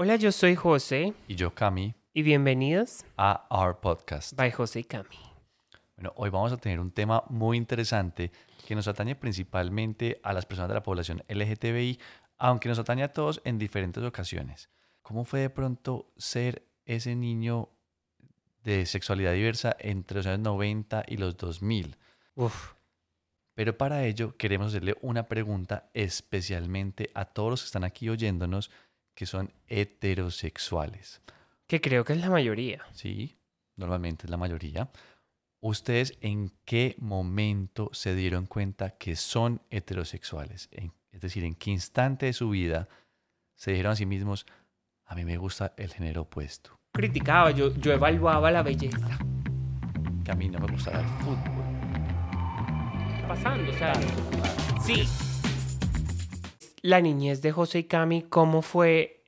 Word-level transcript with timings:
Hola, 0.00 0.14
yo 0.14 0.30
soy 0.30 0.54
José 0.54 1.12
Y 1.26 1.34
yo, 1.34 1.52
Cami, 1.52 1.92
y 2.14 2.22
bienvenidos 2.22 3.04
a 3.16 3.48
Our 3.50 3.80
Podcast. 3.80 4.34
by 4.36 4.52
José 4.52 4.80
y 4.80 4.84
Cami. 4.84 5.16
Bueno, 5.96 6.12
hoy 6.14 6.30
vamos 6.30 6.52
a 6.52 6.56
tener 6.56 6.78
un 6.78 6.92
tema 6.92 7.24
muy 7.28 7.56
interesante 7.56 8.30
que 8.64 8.76
nos 8.76 8.86
atañe 8.86 9.16
principalmente 9.16 10.20
a 10.22 10.32
las 10.32 10.46
personas 10.46 10.68
de 10.68 10.74
la 10.74 10.84
población 10.84 11.24
LGTBI, 11.28 11.98
aunque 12.38 12.68
nos 12.68 12.78
atañe 12.78 13.02
a 13.02 13.12
todos 13.12 13.40
en 13.44 13.58
diferentes 13.58 14.04
ocasiones. 14.04 14.70
¿Cómo 15.02 15.24
fue 15.24 15.40
de 15.40 15.50
pronto 15.50 16.12
ser 16.16 16.64
ese 16.84 17.16
niño 17.16 17.70
de 18.62 18.86
sexualidad 18.86 19.32
diversa 19.32 19.76
entre 19.80 20.18
los 20.18 20.26
años 20.26 20.40
90 20.40 21.06
y 21.08 21.16
los 21.16 21.36
2000? 21.36 21.96
Uf, 22.36 22.74
Pero 23.54 23.76
para 23.76 24.04
ello 24.04 24.36
queremos 24.36 24.68
hacerle 24.68 24.94
una 25.00 25.26
pregunta 25.26 25.90
especialmente 25.92 27.10
a 27.14 27.24
todos 27.24 27.50
los 27.50 27.62
que 27.62 27.66
están 27.66 27.82
aquí 27.82 28.08
oyéndonos 28.08 28.70
que 29.18 29.26
son 29.26 29.52
heterosexuales. 29.66 31.20
que 31.66 31.80
creo 31.80 32.04
que 32.04 32.12
es 32.12 32.20
la 32.20 32.30
mayoría. 32.30 32.86
Sí, 32.92 33.36
normalmente 33.74 34.26
es 34.26 34.30
la 34.30 34.36
mayoría. 34.36 34.90
¿Ustedes 35.58 36.16
en 36.20 36.52
qué 36.64 36.94
momento 36.98 37.90
se 37.92 38.14
dieron 38.14 38.46
cuenta 38.46 38.90
que 38.90 39.16
son 39.16 39.60
heterosexuales? 39.70 40.68
Es 41.10 41.20
decir, 41.20 41.42
¿en 41.42 41.56
qué 41.56 41.72
instante 41.72 42.26
de 42.26 42.32
su 42.32 42.50
vida 42.50 42.88
se 43.56 43.72
dijeron 43.72 43.90
a 43.90 43.96
sí 43.96 44.06
mismos, 44.06 44.46
a 45.04 45.16
mí 45.16 45.24
me 45.24 45.36
gusta 45.36 45.74
el 45.76 45.92
género 45.92 46.22
opuesto? 46.22 46.78
Criticaba, 46.92 47.50
yo, 47.50 47.74
yo 47.74 47.92
evaluaba 47.92 48.52
la 48.52 48.62
belleza. 48.62 49.18
Que 50.24 50.30
a 50.30 50.36
mí 50.36 50.48
no 50.48 50.60
me 50.60 50.68
gustaba 50.68 51.00
el 51.00 51.06
fútbol. 51.24 51.64
Pasando, 53.26 53.68
o 53.68 53.74
sea, 53.74 53.92
sí. 54.80 55.27
La 56.82 57.00
niñez 57.00 57.42
de 57.42 57.52
José 57.52 57.80
y 57.80 57.84
Cami, 57.84 58.22
¿cómo 58.22 58.62
fue? 58.62 59.24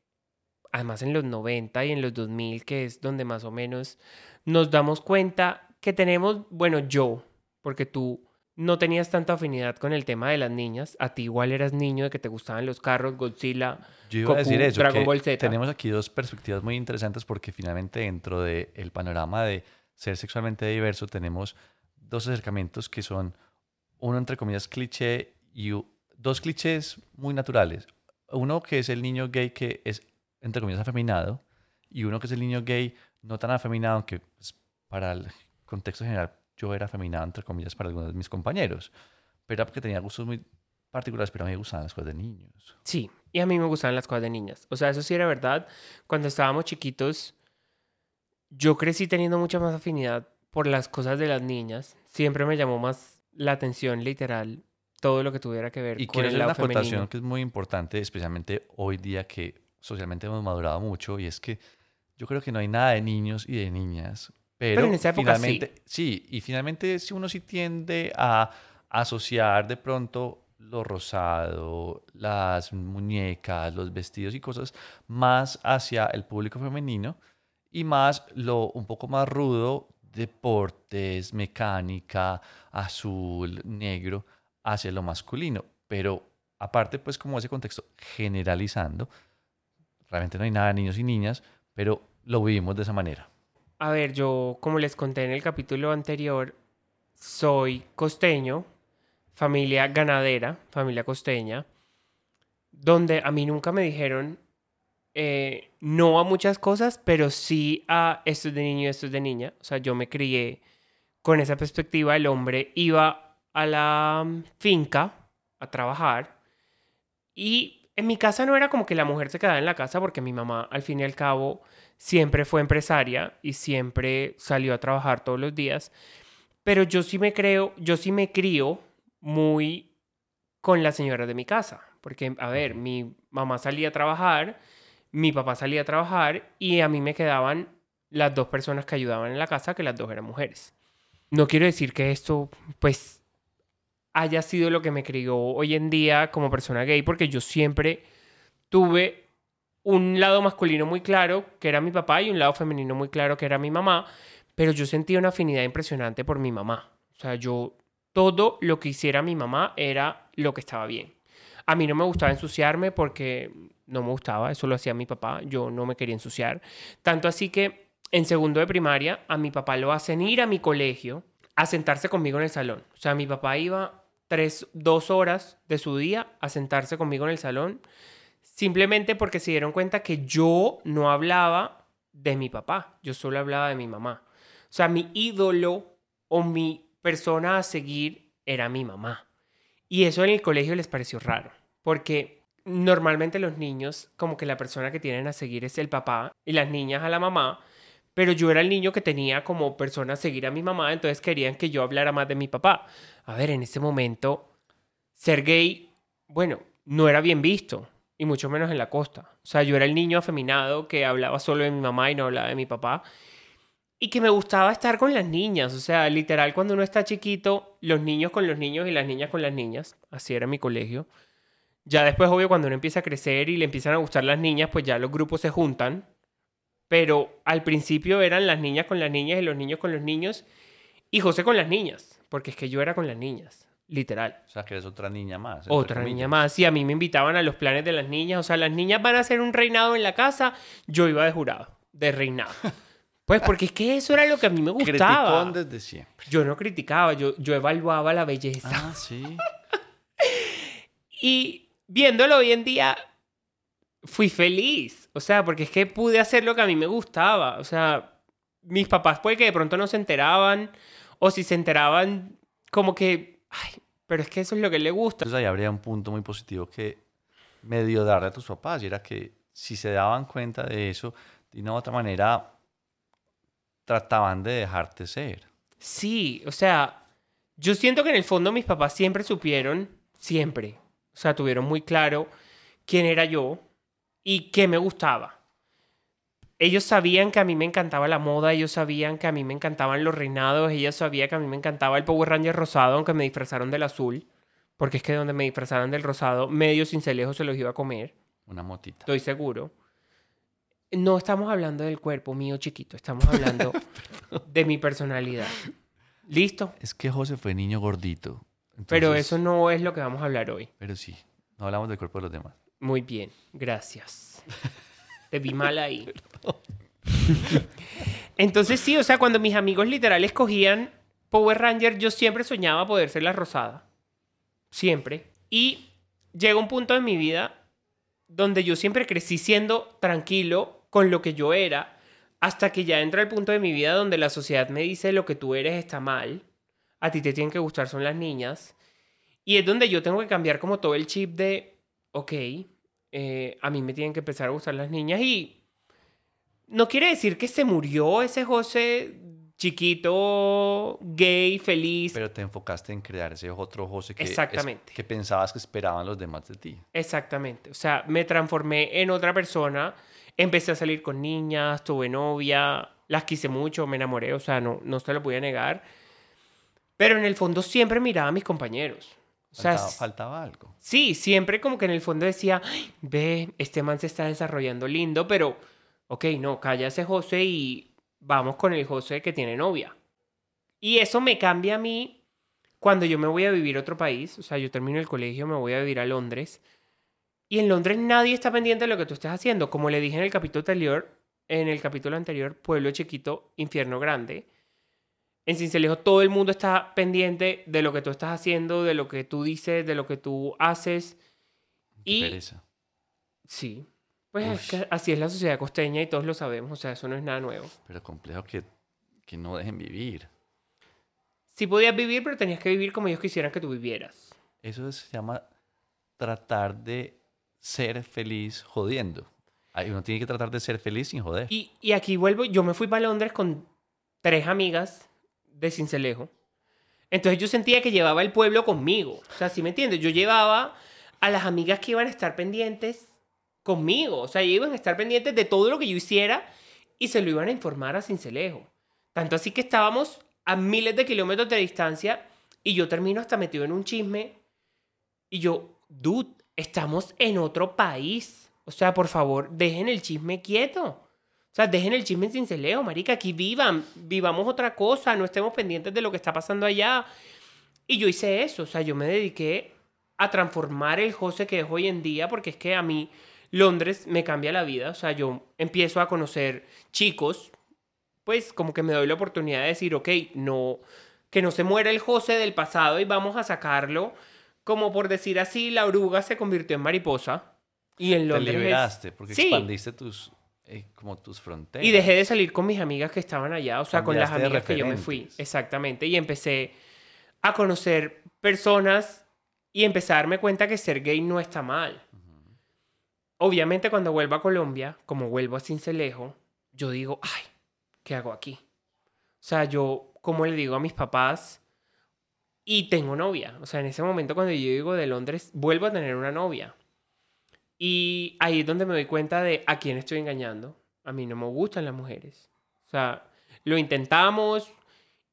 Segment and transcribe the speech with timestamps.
[0.72, 3.98] Además en los 90 y en los 2000, que es donde más o menos
[4.44, 7.24] nos damos cuenta que tenemos, bueno, yo,
[7.60, 8.24] porque tú
[8.56, 12.04] no tenías tanta afinidad con el tema de las niñas, a ti igual eras niño
[12.04, 13.78] de que te gustaban los carros, Godzilla,
[14.10, 15.38] Yo iba a decir eso, Dragon Ball Z.
[15.38, 19.64] tenemos aquí dos perspectivas muy interesantes porque finalmente dentro del panorama de
[19.94, 21.56] ser sexualmente diverso tenemos
[21.96, 23.34] dos acercamientos que son
[23.98, 25.72] uno entre comillas cliché y
[26.20, 27.86] dos clichés muy naturales.
[28.30, 30.02] Uno que es el niño gay que es
[30.40, 31.44] entre comillas afeminado
[31.88, 34.54] y uno que es el niño gay no tan afeminado, aunque pues,
[34.88, 35.26] para el
[35.64, 38.92] contexto general yo era afeminado entre comillas para algunos de mis compañeros,
[39.46, 40.44] pero era porque tenía gustos muy
[40.90, 42.76] particulares, pero a mí me gustaban las cosas de niños.
[42.84, 44.66] Sí, y a mí me gustaban las cosas de niñas.
[44.70, 45.66] O sea, eso sí era verdad.
[46.06, 47.34] Cuando estábamos chiquitos,
[48.50, 51.96] yo crecí teniendo mucha más afinidad por las cosas de las niñas.
[52.04, 54.64] Siempre me llamó más la atención, literal,
[55.00, 57.08] todo lo que tuviera que ver Y con quiero el hacer una lado acotación femenino.
[57.08, 61.58] que es muy importante, especialmente hoy día que socialmente hemos madurado mucho, y es que
[62.16, 65.08] yo creo que no hay nada de niños y de niñas, pero, Pero en esa
[65.10, 65.40] época sí.
[65.40, 66.26] finalmente, sí.
[66.30, 68.50] y finalmente si uno sí tiende a
[68.90, 74.74] asociar de pronto lo rosado, las muñecas, los vestidos y cosas
[75.06, 77.16] más hacia el público femenino
[77.70, 84.26] y más lo un poco más rudo, deportes, mecánica, azul, negro,
[84.62, 85.64] hacia lo masculino.
[85.86, 86.26] Pero
[86.58, 89.08] aparte, pues como ese contexto generalizando,
[90.08, 91.42] realmente no hay nada de niños y niñas,
[91.74, 93.28] pero lo vivimos de esa manera.
[93.78, 96.54] A ver, yo, como les conté en el capítulo anterior,
[97.14, 98.64] soy costeño,
[99.32, 101.66] familia ganadera, familia costeña,
[102.70, 104.38] donde a mí nunca me dijeron
[105.14, 109.12] eh, no a muchas cosas, pero sí a esto es de niño y esto es
[109.12, 109.54] de niña.
[109.60, 110.60] O sea, yo me crié
[111.22, 112.16] con esa perspectiva.
[112.16, 114.26] El hombre iba a la
[114.58, 115.28] finca
[115.58, 116.40] a trabajar
[117.34, 120.00] y en mi casa no era como que la mujer se quedaba en la casa
[120.00, 121.62] porque mi mamá, al fin y al cabo,
[121.96, 125.92] siempre fue empresaria y siempre salió a trabajar todos los días.
[126.64, 128.80] Pero yo sí me creo, yo sí me crío
[129.20, 129.92] muy
[130.60, 131.80] con las señoras de mi casa.
[132.00, 134.60] Porque, a ver, mi mamá salía a trabajar,
[135.12, 137.68] mi papá salía a trabajar y a mí me quedaban
[138.08, 140.74] las dos personas que ayudaban en la casa, que las dos eran mujeres.
[141.30, 143.19] No quiero decir que esto, pues,
[144.12, 148.04] haya sido lo que me crió hoy en día como persona gay, porque yo siempre
[148.68, 149.24] tuve
[149.82, 153.36] un lado masculino muy claro, que era mi papá, y un lado femenino muy claro,
[153.36, 154.06] que era mi mamá,
[154.54, 156.90] pero yo sentía una afinidad impresionante por mi mamá.
[157.16, 157.76] O sea, yo
[158.12, 161.14] todo lo que hiciera mi mamá era lo que estaba bien.
[161.66, 163.50] A mí no me gustaba ensuciarme porque
[163.86, 166.60] no me gustaba, eso lo hacía mi papá, yo no me quería ensuciar.
[167.02, 170.58] Tanto así que en segundo de primaria a mi papá lo hacen ir a mi
[170.58, 171.22] colegio
[171.56, 172.82] a sentarse conmigo en el salón.
[172.94, 173.99] O sea, mi papá iba
[174.30, 177.80] tres, dos horas de su día a sentarse conmigo en el salón
[178.42, 183.68] simplemente porque se dieron cuenta que yo no hablaba de mi papá, yo solo hablaba
[183.68, 184.22] de mi mamá.
[184.24, 185.96] O sea, mi ídolo
[186.28, 189.26] o mi persona a seguir era mi mamá.
[189.88, 191.50] Y eso en el colegio les pareció raro,
[191.82, 196.30] porque normalmente los niños como que la persona que tienen a seguir es el papá
[196.44, 197.58] y las niñas a la mamá,
[198.14, 201.54] pero yo era el niño que tenía como persona seguir a mi mamá, entonces querían
[201.54, 202.86] que yo hablara más de mi papá.
[203.24, 204.52] A ver, en ese momento,
[205.14, 205.90] ser gay,
[206.26, 207.88] bueno, no era bien visto,
[208.20, 209.30] y mucho menos en la costa.
[209.42, 212.26] O sea, yo era el niño afeminado que hablaba solo de mi mamá y no
[212.26, 213.02] hablaba de mi papá.
[213.98, 215.72] Y que me gustaba estar con las niñas.
[215.72, 219.30] O sea, literal, cuando uno está chiquito, los niños con los niños y las niñas
[219.30, 219.96] con las niñas.
[220.10, 221.06] Así era mi colegio.
[221.86, 224.68] Ya después, obvio, cuando uno empieza a crecer y le empiezan a gustar las niñas,
[224.70, 226.04] pues ya los grupos se juntan.
[226.90, 230.44] Pero al principio eran las niñas con las niñas y los niños con los niños.
[231.12, 232.20] Y José con las niñas.
[232.28, 233.68] Porque es que yo era con las niñas.
[233.86, 234.42] literal.
[234.48, 235.66] O sea, que eres otra niña más.
[235.68, 236.52] Otra niña más.
[236.52, 238.40] Sí, a mí me invitaban a los planes de las niñas.
[238.40, 240.54] O sea, las niñas van a hacer un reinado en la casa.
[240.88, 242.52] Yo iba de jurado, de reinado.
[243.24, 245.44] Pues porque es que eso era lo que a mí me gustaba.
[245.44, 246.26] Criticón desde siempre.
[246.28, 248.68] Yo no criticaba, yo, yo evaluaba la belleza.
[248.74, 249.22] Ah, sí.
[251.22, 252.96] Y viéndolo hoy en día,
[254.04, 255.08] fui feliz.
[255.12, 257.58] O sea, porque es que pude hacer lo que a mí me gustaba.
[257.58, 258.20] O sea,
[258.62, 260.70] mis papás puede que de pronto no se enteraban.
[261.18, 262.38] O si se enteraban,
[262.70, 263.40] como que...
[263.50, 263.72] Ay,
[264.06, 265.24] pero es que eso es lo que le gusta.
[265.24, 266.98] Entonces ahí habría un punto muy positivo que
[267.62, 271.14] medio darle a tus papás y era que si se daban cuenta de eso,
[271.52, 272.54] de una u otra manera
[273.84, 275.46] trataban de dejarte ser.
[275.78, 277.04] Sí, o sea,
[277.56, 279.88] yo siento que en el fondo mis papás siempre supieron,
[280.18, 280.78] siempre,
[281.12, 282.28] o sea, tuvieron muy claro
[282.86, 283.58] quién era yo
[284.24, 285.38] y qué me gustaba.
[286.58, 289.54] Ellos sabían que a mí me encantaba la moda, ellos sabían que a mí me
[289.54, 293.14] encantaban los reinados, ellos sabían que a mí me encantaba el Power Ranger rosado, aunque
[293.14, 294.26] me disfrazaron del azul,
[294.76, 298.14] porque es que donde me disfrazaran del rosado, medio cincelejo se los iba a comer,
[298.46, 298.98] Una motita.
[299.00, 299.70] estoy seguro.
[300.92, 303.72] No estamos hablando del cuerpo mío chiquito, estamos hablando
[304.52, 305.46] de mi personalidad.
[306.28, 306.74] ¿Listo?
[306.80, 308.44] Es que José fue niño gordito.
[308.86, 310.68] Pero eso no es lo que vamos a hablar hoy.
[310.78, 311.16] Pero sí,
[311.58, 312.54] no hablamos del cuerpo de los demás.
[312.80, 314.42] Muy bien, gracias.
[315.30, 316.10] Te vi mal ahí.
[318.36, 320.90] Entonces sí, o sea, cuando mis amigos literal escogían
[321.28, 323.86] Power Ranger, yo siempre soñaba poder ser la rosada.
[324.70, 325.26] Siempre.
[325.50, 325.90] Y
[326.32, 327.68] llega un punto en mi vida
[328.28, 331.98] donde yo siempre crecí siendo tranquilo con lo que yo era,
[332.40, 335.24] hasta que ya entra el punto de mi vida donde la sociedad me dice lo
[335.24, 336.42] que tú eres está mal,
[337.00, 338.74] a ti te tienen que gustar son las niñas,
[339.44, 341.78] y es donde yo tengo que cambiar como todo el chip de,
[342.12, 342.32] ok,
[343.12, 345.62] eh, a mí me tienen que empezar a gustar las niñas y
[346.68, 349.14] no quiere decir que se murió ese José
[349.56, 352.12] chiquito, gay, feliz.
[352.14, 354.92] Pero te enfocaste en crear ese otro José que, es- Exactamente.
[354.94, 356.78] que pensabas que esperaban los demás de ti.
[356.92, 357.70] Exactamente.
[357.70, 359.94] O sea, me transformé en otra persona.
[360.36, 364.80] Empecé a salir con niñas, tuve novia, las quise mucho, me enamoré, o sea, no,
[364.84, 365.82] no se lo voy a negar.
[366.96, 369.14] Pero en el fondo siempre miraba a mis compañeros.
[369.52, 370.76] O sea, Faltaba, algo.
[370.78, 374.86] sí, siempre como que en el fondo decía, "Ay, ve, este man se está desarrollando
[374.86, 375.56] lindo, pero,
[376.06, 379.96] ok, no, calla ese José y vamos con el José que tiene novia.
[380.78, 382.24] Y eso me cambia a mí
[382.78, 384.38] cuando yo me voy a vivir a otro país.
[384.38, 386.60] O sea, yo termino el colegio, me voy a vivir a Londres.
[387.48, 389.68] Y en Londres nadie está pendiente de lo que tú estés haciendo.
[389.70, 391.10] Como le dije en el capítulo anterior,
[391.48, 394.46] en el capítulo anterior, Pueblo Chiquito, Infierno Grande.
[395.50, 399.08] En Cincelejo todo el mundo está pendiente de lo que tú estás haciendo, de lo
[399.08, 401.16] que tú dices, de lo que tú haces.
[402.04, 402.62] Qué Y pereza.
[403.48, 403.84] sí,
[404.30, 404.70] pues es Ush.
[404.70, 406.70] que así es la sociedad costeña y todos lo sabemos.
[406.70, 407.68] O sea, eso no es nada nuevo.
[407.88, 408.62] Pero complejo que,
[409.26, 410.28] que no dejen vivir.
[411.56, 414.30] Sí podías vivir, pero tenías que vivir como ellos quisieran que tú vivieras.
[414.62, 415.42] Eso se llama
[416.16, 417.18] tratar de
[417.58, 419.28] ser feliz jodiendo.
[419.74, 421.48] Uno tiene que tratar de ser feliz sin joder.
[421.50, 423.66] Y, y aquí vuelvo, yo me fui para Londres con
[424.22, 425.09] tres amigas
[425.60, 426.30] de Cincelejo.
[427.10, 429.20] Entonces yo sentía que llevaba el pueblo conmigo.
[429.28, 430.00] O sea, ¿sí me entiendes?
[430.00, 430.74] Yo llevaba
[431.20, 433.08] a las amigas que iban a estar pendientes
[433.62, 434.20] conmigo.
[434.20, 436.48] O sea, iban a estar pendientes de todo lo que yo hiciera
[436.98, 438.66] y se lo iban a informar a Cincelejo.
[439.12, 442.26] Tanto así que estábamos a miles de kilómetros de distancia
[442.62, 444.38] y yo termino hasta metido en un chisme.
[445.28, 448.50] Y yo, dude, estamos en otro país.
[448.64, 451.09] O sea, por favor, dejen el chisme quieto.
[451.52, 453.12] O sea, dejen el chisme en cinceleo, marica.
[453.14, 457.04] Aquí vivan, vivamos otra cosa, no estemos pendientes de lo que está pasando allá.
[457.86, 459.72] Y yo hice eso, o sea, yo me dediqué
[460.16, 463.10] a transformar el José que es hoy en día, porque es que a mí
[463.50, 464.90] Londres me cambia la vida.
[464.90, 467.50] O sea, yo empiezo a conocer chicos,
[468.22, 470.78] pues como que me doy la oportunidad de decir, ok, no,
[471.30, 474.14] que no se muera el José del pasado y vamos a sacarlo.
[474.62, 477.54] Como por decir así, la oruga se convirtió en mariposa.
[477.98, 478.54] Y en Te Londres.
[478.54, 479.42] es- liberaste porque Sí.
[479.42, 480.30] expandiste tus,
[480.72, 481.84] eh, como tus fronteras.
[481.84, 484.64] Y dejé de salir con mis amigas que estaban allá, o sea, con las amigas
[484.64, 485.28] que yo me fui.
[485.36, 486.06] Exactamente.
[486.06, 486.72] Y empecé
[487.42, 489.26] a conocer personas
[489.72, 492.00] y empecé a darme cuenta que ser gay no está mal.
[493.38, 496.36] Obviamente cuando vuelvo a Colombia, como vuelvo a Cincelejo,
[496.72, 497.42] yo digo, ay,
[498.04, 498.56] ¿qué hago aquí?
[498.62, 501.60] O sea, yo, como le digo a mis papás,
[502.64, 503.58] y tengo novia.
[503.60, 506.76] O sea, en ese momento cuando yo digo de Londres, vuelvo a tener una novia.
[507.82, 510.76] Y ahí es donde me doy cuenta de a quién estoy engañando.
[511.02, 512.50] A mí no me gustan las mujeres.
[512.86, 513.24] O sea,
[513.64, 514.70] lo intentamos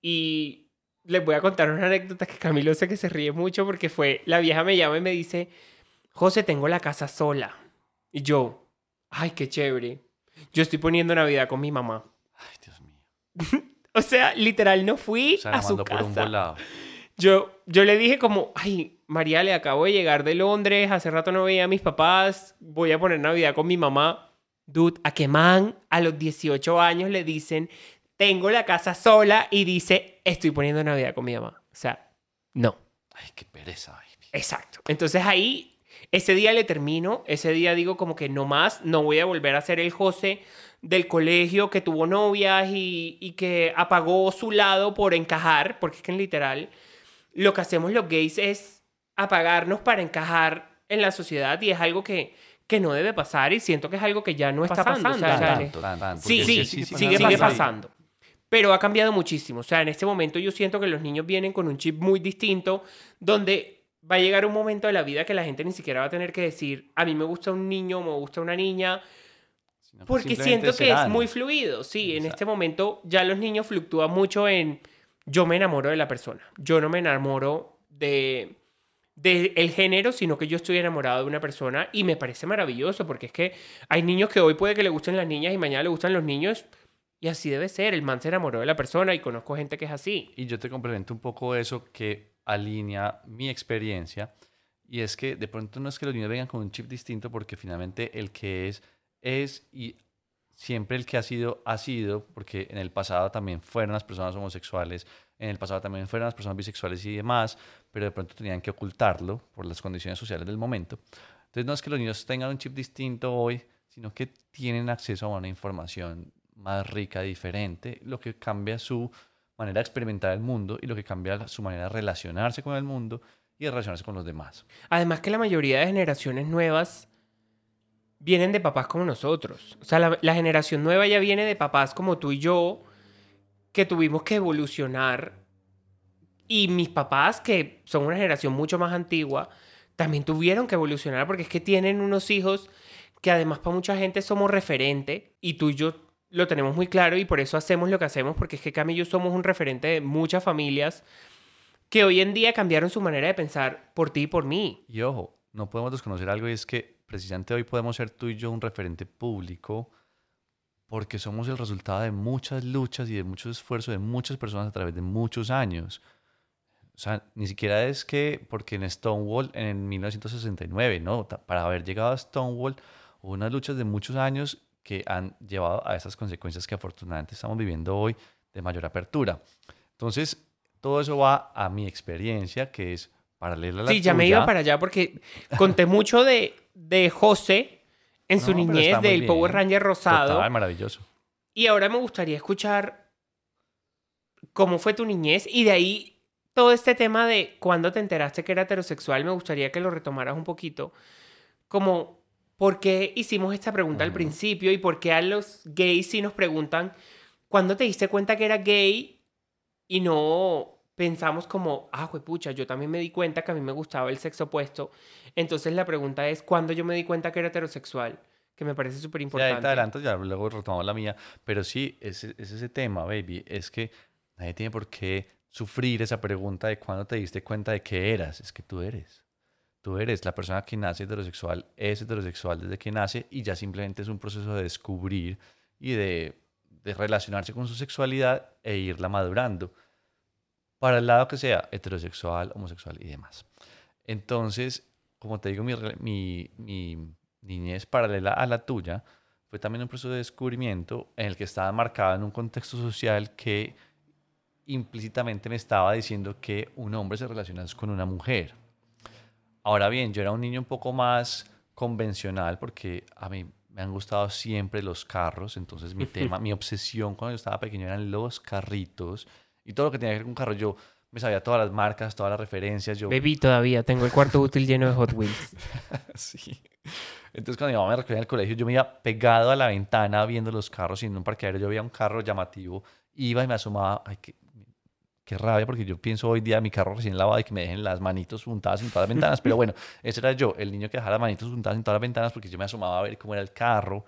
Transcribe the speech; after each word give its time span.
y 0.01 0.69
les 1.03 1.25
voy 1.25 1.35
a 1.35 1.41
contar 1.41 1.69
una 1.69 1.87
anécdota 1.87 2.25
que 2.25 2.37
Camilo 2.37 2.73
sé 2.73 2.87
que 2.87 2.95
se 2.95 3.09
ríe 3.09 3.33
mucho 3.33 3.65
porque 3.65 3.89
fue, 3.89 4.21
la 4.25 4.39
vieja 4.39 4.63
me 4.63 4.77
llama 4.77 4.97
y 4.97 5.01
me 5.01 5.11
dice, 5.11 5.49
José, 6.13 6.41
tengo 6.43 6.69
la 6.69 6.79
casa 6.79 7.09
sola. 7.09 7.53
Y 8.13 8.21
yo, 8.21 8.65
ay, 9.09 9.31
qué 9.31 9.49
chévere. 9.49 9.99
Yo 10.53 10.63
estoy 10.63 10.79
poniendo 10.79 11.13
Navidad 11.13 11.49
con 11.49 11.59
mi 11.59 11.71
mamá. 11.73 12.05
Ay, 12.35 12.55
Dios 12.63 12.81
mío. 12.81 13.63
O 13.93 14.01
sea, 14.03 14.35
literal, 14.35 14.85
no 14.85 14.95
fui 14.95 15.35
O 15.35 15.37
sea, 15.39 15.51
a 15.53 15.61
su 15.63 15.69
mandó 15.69 15.85
por 15.85 16.03
un 16.03 16.09
casa. 16.13 16.23
volado. 16.23 16.55
Yo, 17.17 17.51
yo 17.65 17.83
le 17.83 17.97
dije 17.97 18.19
como, 18.19 18.51
ay, 18.55 18.99
María, 19.07 19.41
le 19.41 19.53
acabo 19.53 19.85
de 19.85 19.91
llegar 19.91 20.23
de 20.23 20.35
Londres, 20.35 20.91
hace 20.91 21.09
rato 21.09 21.31
no 21.31 21.43
veía 21.43 21.63
a 21.63 21.67
mis 21.67 21.81
papás, 21.81 22.55
voy 22.59 22.91
a 22.91 22.99
poner 22.99 23.19
Navidad 23.19 23.55
con 23.55 23.65
mi 23.65 23.75
mamá. 23.75 24.31
Dude, 24.67 24.99
a 25.03 25.13
que 25.13 25.27
man 25.27 25.75
a 25.89 26.01
los 26.01 26.19
18 26.19 26.79
años 26.79 27.09
le 27.09 27.23
dicen, 27.23 27.69
tengo 28.17 28.51
la 28.51 28.65
casa 28.65 28.93
sola 28.93 29.47
y 29.49 29.63
dice, 29.63 30.21
estoy 30.25 30.51
poniendo 30.51 30.83
Navidad 30.83 31.15
con 31.15 31.25
mi 31.25 31.33
mamá. 31.33 31.63
O 31.71 31.75
sea, 31.75 32.11
no. 32.53 32.77
Ay, 33.15 33.29
qué 33.33 33.45
pereza, 33.45 33.93
baby. 33.93 34.27
Exacto. 34.33 34.81
Entonces 34.87 35.25
ahí, 35.25 35.79
ese 36.11 36.35
día 36.35 36.53
le 36.53 36.65
termino, 36.65 37.23
ese 37.25 37.51
día 37.51 37.73
digo 37.73 37.97
como 37.97 38.15
que 38.15 38.29
no 38.29 38.45
más, 38.45 38.83
no 38.83 39.01
voy 39.01 39.19
a 39.19 39.25
volver 39.25 39.55
a 39.55 39.61
ser 39.61 39.79
el 39.79 39.89
José 39.89 40.43
del 40.81 41.07
colegio 41.07 41.71
que 41.71 41.81
tuvo 41.81 42.05
novias 42.05 42.69
y, 42.71 43.17
y 43.19 43.31
que 43.31 43.73
apagó 43.75 44.31
su 44.31 44.51
lado 44.51 44.93
por 44.93 45.15
encajar, 45.15 45.79
porque 45.79 45.97
es 45.97 46.03
que 46.03 46.11
en 46.11 46.17
literal 46.19 46.69
lo 47.37 47.53
que 47.53 47.61
hacemos 47.61 47.91
los 47.91 48.09
gays 48.09 48.39
es 48.39 48.83
apagarnos 49.15 49.79
para 49.81 50.01
encajar 50.01 50.69
en 50.89 51.01
la 51.01 51.11
sociedad 51.11 51.61
y 51.61 51.69
es 51.69 51.79
algo 51.79 52.03
que, 52.03 52.33
que 52.65 52.79
no 52.79 52.93
debe 52.93 53.13
pasar 53.13 53.53
y 53.53 53.59
siento 53.59 53.91
que 53.91 53.97
es 53.97 54.01
algo 54.01 54.23
que 54.23 54.33
ya 54.33 54.51
no 54.51 54.65
está 54.65 54.83
pasando. 54.83 55.09
o 55.11 55.37
sea, 55.37 55.69
Tanto, 55.71 56.21
Sí, 56.27 56.43
sí, 56.43 56.65
sí, 56.65 56.83
sigue, 56.83 57.19
pasa. 57.19 57.37
pasando. 57.37 57.91
Pero 58.49 58.73
ha 58.73 58.79
cambiado 58.79 59.11
muchísimo. 59.11 59.59
O 59.59 59.63
sea, 59.63 59.83
en 59.83 59.89
este 59.89 60.03
momento 60.05 60.39
yo 60.39 60.49
siento 60.49 60.79
que 60.79 60.87
los 60.87 60.99
niños 60.99 61.27
vienen 61.27 61.53
con 61.53 61.67
un 61.67 61.77
chip 61.77 62.01
muy 62.01 62.19
distinto, 62.19 62.83
donde 63.19 63.83
va 64.09 64.15
a 64.15 64.19
llegar 64.19 64.43
un 64.43 64.53
momento 64.53 64.87
de 64.87 64.93
la 64.93 65.03
vida 65.03 65.23
que 65.23 65.35
la 65.35 65.43
gente 65.43 65.63
ni 65.63 65.73
siquiera 65.73 65.99
va 65.99 66.07
a 66.07 66.09
tener 66.09 66.33
que 66.33 66.41
decir, 66.41 66.91
a 66.95 67.05
mí 67.05 67.13
me 67.13 67.25
gusta 67.25 67.51
un 67.51 67.69
niño, 67.69 68.01
me 68.01 68.13
gusta 68.13 68.41
una 68.41 68.55
niña, 68.55 68.99
porque 70.07 70.35
siento 70.35 70.75
que 70.75 70.89
es 70.91 71.07
muy 71.07 71.27
fluido. 71.27 71.83
Sí, 71.83 72.11
en 72.11 72.17
Exacto. 72.17 72.33
este 72.35 72.45
momento 72.45 73.01
ya 73.03 73.23
los 73.23 73.37
niños 73.37 73.67
fluctúan 73.67 74.09
mucho 74.09 74.47
en 74.47 74.79
yo 75.27 75.45
me 75.45 75.57
enamoro 75.57 75.91
de 75.91 75.95
la 75.95 76.07
persona. 76.07 76.41
Yo 76.57 76.81
no 76.81 76.89
me 76.89 76.99
enamoro 76.99 77.77
de 77.89 78.57
de 79.17 79.51
el 79.55 79.71
género, 79.71 80.11
sino 80.11 80.37
que 80.37 80.47
yo 80.47 80.55
estoy 80.55 80.77
enamorado 80.77 81.21
de 81.21 81.25
una 81.25 81.41
persona 81.41 81.89
y 81.91 82.03
me 82.03 82.15
parece 82.15 82.45
maravilloso 82.45 83.05
porque 83.05 83.25
es 83.25 83.31
que 83.31 83.53
hay 83.89 84.03
niños 84.03 84.29
que 84.29 84.39
hoy 84.39 84.53
puede 84.53 84.75
que 84.75 84.83
le 84.83 84.89
gusten 84.89 85.17
las 85.17 85.27
niñas 85.27 85.53
y 85.53 85.57
mañana 85.57 85.83
le 85.83 85.89
gustan 85.89 86.13
los 86.13 86.23
niños 86.23 86.65
y 87.19 87.27
así 87.27 87.49
debe 87.49 87.67
ser. 87.67 87.95
El 87.95 88.03
man 88.03 88.21
se 88.21 88.27
enamoró 88.27 88.59
de 88.59 88.67
la 88.67 88.75
persona 88.75 89.15
y 89.15 89.19
conozco 89.19 89.55
gente 89.55 89.77
que 89.77 89.85
es 89.85 89.91
así. 89.91 90.31
Y 90.35 90.45
yo 90.45 90.59
te 90.59 90.69
complemento 90.69 91.15
un 91.15 91.19
poco 91.19 91.55
eso 91.55 91.83
que 91.91 92.35
alinea 92.45 93.21
mi 93.25 93.49
experiencia. 93.49 94.33
Y 94.87 95.01
es 95.01 95.17
que 95.17 95.35
de 95.35 95.47
pronto 95.47 95.79
no 95.79 95.89
es 95.89 95.97
que 95.97 96.05
los 96.05 96.13
niños 96.13 96.29
vengan 96.29 96.47
con 96.47 96.61
un 96.61 96.71
chip 96.71 96.87
distinto, 96.87 97.31
porque 97.31 97.57
finalmente 97.57 98.17
el 98.17 98.31
que 98.31 98.67
es, 98.67 98.83
es 99.21 99.67
y 99.73 99.97
siempre 100.57 100.97
el 100.97 101.05
que 101.05 101.17
ha 101.17 101.23
sido, 101.23 101.61
ha 101.65 101.77
sido, 101.77 102.25
porque 102.33 102.67
en 102.71 102.79
el 102.79 102.91
pasado 102.91 103.29
también 103.29 103.61
fueron 103.61 103.93
las 103.93 104.03
personas 104.03 104.35
homosexuales, 104.35 105.05
en 105.37 105.49
el 105.51 105.59
pasado 105.59 105.79
también 105.79 106.07
fueron 106.07 106.25
las 106.25 106.33
personas 106.33 106.57
bisexuales 106.57 107.05
y 107.05 107.15
demás, 107.15 107.57
pero 107.91 108.05
de 108.05 108.11
pronto 108.11 108.33
tenían 108.33 108.59
que 108.59 108.71
ocultarlo 108.71 109.37
por 109.53 109.67
las 109.67 109.79
condiciones 109.81 110.17
sociales 110.17 110.47
del 110.47 110.57
momento. 110.57 110.99
Entonces 111.45 111.65
no 111.65 111.73
es 111.73 111.81
que 111.81 111.91
los 111.91 111.99
niños 111.99 112.25
tengan 112.25 112.49
un 112.49 112.57
chip 112.57 112.73
distinto 112.73 113.33
hoy, 113.33 113.63
sino 113.87 114.11
que 114.11 114.33
tienen 114.49 114.89
acceso 114.89 115.27
a 115.27 115.37
una 115.37 115.47
información 115.47 116.33
más 116.55 116.89
rica, 116.89 117.21
diferente, 117.21 117.99
lo 118.03 118.19
que 118.19 118.33
cambia 118.39 118.79
su 118.79 119.11
manera 119.59 119.75
de 119.75 119.81
experimentar 119.81 120.33
el 120.33 120.39
mundo 120.39 120.79
y 120.81 120.87
lo 120.87 120.95
que 120.95 121.03
cambia 121.03 121.47
su 121.47 121.61
manera 121.61 121.83
de 121.83 121.89
relacionarse 121.89 122.63
con 122.63 122.75
el 122.75 122.83
mundo 122.83 123.21
y 123.59 123.65
de 123.65 123.69
relacionarse 123.69 124.03
con 124.03 124.15
los 124.15 124.25
demás. 124.25 124.65
Además 124.89 125.21
que 125.21 125.29
la 125.29 125.37
mayoría 125.37 125.81
de 125.81 125.85
generaciones 125.85 126.47
nuevas 126.47 127.09
vienen 128.27 128.51
de 128.51 128.59
papás 128.59 128.87
como 128.87 129.05
nosotros. 129.05 129.77
O 129.81 129.85
sea, 129.85 129.99
la, 129.99 130.19
la 130.21 130.35
generación 130.35 130.83
nueva 130.83 131.07
ya 131.07 131.17
viene 131.17 131.45
de 131.45 131.55
papás 131.55 131.93
como 131.93 132.17
tú 132.17 132.33
y 132.33 132.39
yo, 132.39 132.83
que 133.71 133.85
tuvimos 133.85 134.23
que 134.23 134.35
evolucionar. 134.35 135.45
Y 136.45 136.67
mis 136.67 136.89
papás, 136.89 137.39
que 137.39 137.83
son 137.85 138.05
una 138.05 138.17
generación 138.17 138.51
mucho 138.51 138.77
más 138.77 138.91
antigua, 138.91 139.47
también 139.95 140.25
tuvieron 140.25 140.67
que 140.67 140.75
evolucionar 140.75 141.25
porque 141.25 141.43
es 141.43 141.47
que 141.47 141.61
tienen 141.61 142.01
unos 142.01 142.29
hijos 142.29 142.69
que 143.21 143.31
además 143.31 143.59
para 143.59 143.77
mucha 143.77 143.95
gente 143.95 144.21
somos 144.21 144.51
referente 144.51 145.37
y 145.39 145.53
tú 145.53 145.69
y 145.69 145.75
yo 145.75 145.95
lo 146.29 146.47
tenemos 146.47 146.75
muy 146.75 146.87
claro 146.87 147.17
y 147.17 147.23
por 147.23 147.39
eso 147.39 147.55
hacemos 147.55 147.89
lo 147.89 147.97
que 147.97 148.05
hacemos 148.05 148.35
porque 148.35 148.57
es 148.57 148.61
que 148.61 148.73
Cami 148.73 148.91
y 148.91 148.97
yo 148.97 149.05
somos 149.05 149.33
un 149.33 149.45
referente 149.45 149.87
de 149.87 150.01
muchas 150.01 150.43
familias 150.43 151.05
que 151.87 152.03
hoy 152.03 152.19
en 152.19 152.33
día 152.33 152.51
cambiaron 152.51 152.89
su 152.89 152.99
manera 152.99 153.27
de 153.27 153.33
pensar 153.33 153.93
por 153.93 154.09
ti 154.09 154.23
y 154.23 154.27
por 154.27 154.43
mí. 154.43 154.85
Y 154.89 155.01
ojo, 155.01 155.39
no 155.53 155.69
podemos 155.69 155.93
desconocer 155.93 156.29
algo 156.29 156.49
y 156.49 156.51
es 156.51 156.65
que 156.65 156.96
precisamente 157.07 157.53
hoy 157.53 157.63
podemos 157.63 157.95
ser 157.95 158.11
tú 158.11 158.27
y 158.27 158.35
yo 158.35 158.51
un 158.51 158.61
referente 158.61 159.05
público 159.05 159.89
porque 160.87 161.19
somos 161.19 161.47
el 161.47 161.57
resultado 161.57 162.01
de 162.01 162.11
muchas 162.11 162.63
luchas 162.63 163.09
y 163.09 163.15
de 163.15 163.23
mucho 163.23 163.49
esfuerzo 163.49 163.91
de 163.91 163.97
muchas 163.97 164.37
personas 164.37 164.67
a 164.67 164.71
través 164.71 164.93
de 164.93 165.01
muchos 165.01 165.49
años. 165.49 166.01
O 166.95 166.99
sea, 166.99 167.23
ni 167.35 167.47
siquiera 167.47 167.85
es 167.85 168.05
que 168.05 168.45
porque 168.49 168.75
en 168.75 168.89
Stonewall 168.89 169.51
en 169.53 169.87
1969, 169.87 170.99
no, 170.99 171.27
para 171.27 171.65
haber 171.65 171.83
llegado 171.83 172.11
a 172.11 172.17
Stonewall 172.17 172.75
hubo 173.21 173.33
unas 173.33 173.51
luchas 173.51 173.77
de 173.77 173.83
muchos 173.83 174.15
años 174.15 174.59
que 174.83 175.03
han 175.05 175.35
llevado 175.39 175.85
a 175.87 175.95
esas 175.95 176.15
consecuencias 176.15 176.65
que 176.65 176.75
afortunadamente 176.75 177.35
estamos 177.35 177.57
viviendo 177.57 177.97
hoy 177.97 178.15
de 178.53 178.61
mayor 178.61 178.85
apertura. 178.85 179.41
Entonces, 179.91 180.41
todo 180.79 181.01
eso 181.01 181.17
va 181.17 181.51
a 181.53 181.69
mi 181.69 181.85
experiencia, 181.85 182.71
que 182.71 182.93
es 182.93 183.11
paralela 183.37 183.81
a 183.81 183.83
la 183.85 183.91
Sí, 183.91 184.01
ya 184.01 184.13
me 184.13 184.27
iba 184.27 184.45
para 184.45 184.59
allá 184.59 184.79
porque 184.79 185.19
conté 185.57 185.85
mucho 185.85 186.23
de, 186.23 186.55
de 186.73 187.09
José 187.09 187.81
en 188.27 188.39
su 188.41 188.51
No, 188.51 188.57
pero 188.57 188.67
niñez, 188.73 188.87
está 188.87 189.01
muy 189.01 189.09
del 189.09 189.25
Power. 189.25 189.51
Ranger 189.51 189.81
rosado. 189.83 190.33
Total, 190.35 190.51
maravilloso. 190.51 191.01
Y 191.53 191.67
ahora 191.67 191.89
me 191.89 191.97
gustaría 191.97 192.35
escuchar 192.35 193.09
cómo 194.53 194.79
fue 194.79 194.93
tu 194.93 195.05
niñez 195.05 195.47
y 195.49 195.63
de 195.63 195.71
ahí 195.71 196.13
todo 196.53 196.71
este 196.71 196.95
tema 196.95 197.27
de 197.27 197.55
cuando 197.59 197.91
te 197.91 197.99
enteraste 197.99 198.43
que 198.43 198.51
era 198.51 198.63
heterosexual, 198.63 199.23
me 199.23 199.31
gustaría 199.31 199.71
que 199.71 199.79
lo 199.79 199.91
retomaras 199.91 200.35
un 200.35 200.43
poquito. 200.43 200.91
Como, 201.67 202.19
¿por 202.55 202.79
qué 202.79 203.13
hicimos 203.15 203.53
esta 203.53 203.71
pregunta 203.71 204.03
al 204.03 204.09
Ujú. 204.09 204.15
principio 204.15 204.71
y 204.71 204.77
por 204.77 204.99
qué 204.99 205.13
a 205.13 205.21
los 205.21 205.61
gays 205.65 206.09
sí 206.09 206.21
nos 206.21 206.33
preguntan, 206.33 206.93
¿cuándo 207.47 207.77
te 207.77 207.83
diste 207.83 208.07
cuenta 208.07 208.35
que 208.35 208.45
era 208.45 208.57
gay? 208.57 209.21
Y 209.87 209.99
no 210.01 210.76
pensamos 210.97 211.45
como, 211.45 211.89
ah, 211.93 212.11
pucha, 212.11 212.51
yo 212.51 212.65
también 212.65 212.89
me 212.89 212.97
di 212.97 213.11
cuenta 213.11 213.43
que 213.43 213.51
a 213.51 213.55
mí 213.55 213.61
me 213.61 213.71
gustaba 213.71 214.09
el 214.09 214.17
sexo 214.17 214.45
opuesto. 214.45 214.91
Entonces 215.35 215.71
la 215.73 215.85
pregunta 215.85 216.27
es, 216.27 216.41
¿cuándo 216.41 216.73
yo 216.73 216.83
me 216.83 216.95
di 216.95 217.03
cuenta 217.03 217.31
que 217.31 217.37
era 217.39 217.49
heterosexual? 217.49 218.19
Que 218.55 218.65
me 218.65 218.73
parece 218.73 218.97
súper 218.97 219.21
importante. 219.21 219.61
te 219.61 219.67
adelanto, 219.67 219.99
ya 219.99 220.17
luego 220.17 220.49
retomamos 220.49 220.83
la 220.83 220.95
mía. 220.95 221.15
Pero 221.43 221.63
sí, 221.63 221.99
es, 222.01 222.23
es 222.23 222.51
ese 222.51 222.67
tema, 222.69 223.05
baby. 223.05 223.45
Es 223.45 223.69
que 223.69 223.91
nadie 224.37 224.55
tiene 224.55 224.71
por 224.71 224.87
qué 224.87 225.29
sufrir 225.51 226.01
esa 226.01 226.19
pregunta 226.19 226.67
de 226.67 226.79
cuándo 226.79 227.05
te 227.05 227.17
diste 227.17 227.43
cuenta 227.43 227.73
de 227.73 227.83
que 227.83 228.15
eras. 228.15 228.41
Es 228.41 228.51
que 228.51 228.63
tú 228.63 228.81
eres. 228.81 229.23
Tú 229.83 229.99
eres. 229.99 230.25
La 230.25 230.33
persona 230.33 230.65
que 230.65 230.77
nace 230.77 231.03
heterosexual 231.03 231.67
es 231.75 232.01
heterosexual 232.01 232.59
desde 232.59 232.79
que 232.79 232.91
nace 232.91 233.27
y 233.29 233.43
ya 233.43 233.55
simplemente 233.55 234.01
es 234.01 234.07
un 234.07 234.17
proceso 234.17 234.55
de 234.55 234.63
descubrir 234.63 235.37
y 235.77 235.91
de, 235.91 236.41
de 236.83 236.93
relacionarse 236.95 237.53
con 237.53 237.67
su 237.67 237.75
sexualidad 237.75 238.49
e 238.63 238.77
irla 238.77 239.09
madurando. 239.09 239.71
Para 240.79 240.99
el 240.99 241.07
lado 241.07 241.27
que 241.27 241.37
sea, 241.37 241.67
heterosexual, 241.71 242.51
homosexual 242.55 242.97
y 242.99 243.07
demás. 243.07 243.45
Entonces, 244.03 244.87
como 245.19 245.39
te 245.39 245.49
digo, 245.49 245.63
mi, 245.63 245.73
re- 245.73 245.95
mi, 245.99 246.49
mi 246.57 246.97
niñez 247.41 247.85
paralela 247.85 248.33
a 248.33 248.45
la 248.45 248.65
tuya 248.65 249.03
fue 249.49 249.59
también 249.59 249.81
un 249.81 249.87
proceso 249.87 250.09
de 250.09 250.17
descubrimiento 250.17 251.07
en 251.15 251.27
el 251.27 251.35
que 251.37 251.45
estaba 251.45 251.71
marcado 251.71 252.15
en 252.15 252.23
un 252.23 252.31
contexto 252.31 252.77
social 252.77 253.31
que 253.35 253.75
implícitamente 254.65 255.49
me 255.49 255.55
estaba 255.55 255.93
diciendo 255.93 256.39
que 256.41 256.69
un 256.75 256.93
hombre 256.95 257.17
se 257.17 257.27
relaciona 257.27 257.65
con 257.75 257.89
una 257.89 258.05
mujer. 258.05 258.53
Ahora 259.63 259.89
bien, 259.89 260.13
yo 260.13 260.21
era 260.21 260.31
un 260.31 260.41
niño 260.41 260.59
un 260.59 260.65
poco 260.65 260.91
más 260.93 261.49
convencional 261.73 262.59
porque 262.59 263.05
a 263.15 263.29
mí 263.29 263.45
me 263.69 263.81
han 263.81 263.91
gustado 263.91 264.29
siempre 264.29 264.81
los 264.81 265.05
carros, 265.05 265.55
entonces 265.57 265.95
mi 265.95 266.05
tema, 266.07 266.39
mi 266.39 266.51
obsesión 266.51 267.15
cuando 267.15 267.31
yo 267.31 267.35
estaba 267.35 267.59
pequeño 267.59 267.85
eran 267.87 268.11
los 268.11 268.39
carritos 268.39 269.27
y 269.67 269.73
todo 269.73 269.87
lo 269.87 269.91
que 269.91 269.99
tenía 269.99 270.13
que 270.13 270.19
ver 270.19 270.25
con 270.25 270.33
carros. 270.33 270.57
Yo 270.57 270.75
me 271.11 271.19
sabía 271.19 271.43
todas 271.43 271.59
las 271.59 271.71
marcas, 271.71 272.15
todas 272.15 272.31
las 272.31 272.39
referencias. 272.39 272.97
Yo, 272.97 273.09
Bebí 273.09 273.35
todavía, 273.35 273.83
tengo 273.83 274.05
el 274.05 274.11
cuarto 274.11 274.39
útil 274.39 274.65
lleno 274.65 274.87
de 274.87 274.93
Hot 274.95 275.13
Wheels. 275.13 275.55
Sí. 276.15 276.59
Entonces 277.33 277.57
cuando 277.57 277.73
mi 277.73 277.77
mamá 277.77 277.89
me 277.89 277.95
recogía 277.97 278.15
en 278.15 278.21
el 278.21 278.27
colegio, 278.27 278.55
yo 278.55 278.65
me 278.65 278.73
iba 278.73 279.01
pegado 279.03 279.51
a 279.51 279.55
la 279.55 279.67
ventana 279.67 280.25
viendo 280.25 280.51
los 280.51 280.69
carros 280.69 281.03
y 281.03 281.05
en 281.05 281.17
un 281.17 281.23
parqueadero 281.23 281.59
yo 281.59 281.67
veía 281.67 281.81
un 281.81 281.89
carro 281.89 282.21
llamativo, 282.21 282.83
iba 283.13 283.43
y 283.43 283.47
me 283.47 283.53
asomaba, 283.53 284.01
ay, 284.05 284.17
qué, 284.21 284.35
qué 285.23 285.37
rabia, 285.37 285.65
porque 285.65 285.83
yo 285.85 285.97
pienso 286.01 286.29
hoy 286.29 286.39
día 286.39 286.61
mi 286.61 286.71
carro 286.71 286.95
recién 286.95 287.17
lavado 287.17 287.37
y 287.39 287.43
que 287.43 287.53
me 287.53 287.61
dejen 287.61 287.83
las 287.83 287.99
manitos 287.99 288.45
juntadas 288.45 288.81
en 288.81 288.89
todas 288.89 289.07
las 289.07 289.15
ventanas, 289.15 289.41
pero 289.41 289.57
bueno, 289.57 289.73
ese 290.01 290.21
era 290.21 290.31
yo, 290.31 290.55
el 290.57 290.71
niño 290.71 290.89
que 290.89 290.97
dejaba 290.97 291.11
las 291.11 291.19
manitos 291.19 291.49
juntadas 291.49 291.77
en 291.77 291.83
todas 291.83 291.95
las 291.95 292.01
ventanas 292.01 292.31
porque 292.31 292.49
yo 292.49 292.57
me 292.57 292.63
asomaba 292.63 292.99
a 292.99 293.01
ver 293.03 293.17
cómo 293.17 293.33
era 293.33 293.41
el 293.41 293.51
carro. 293.51 294.05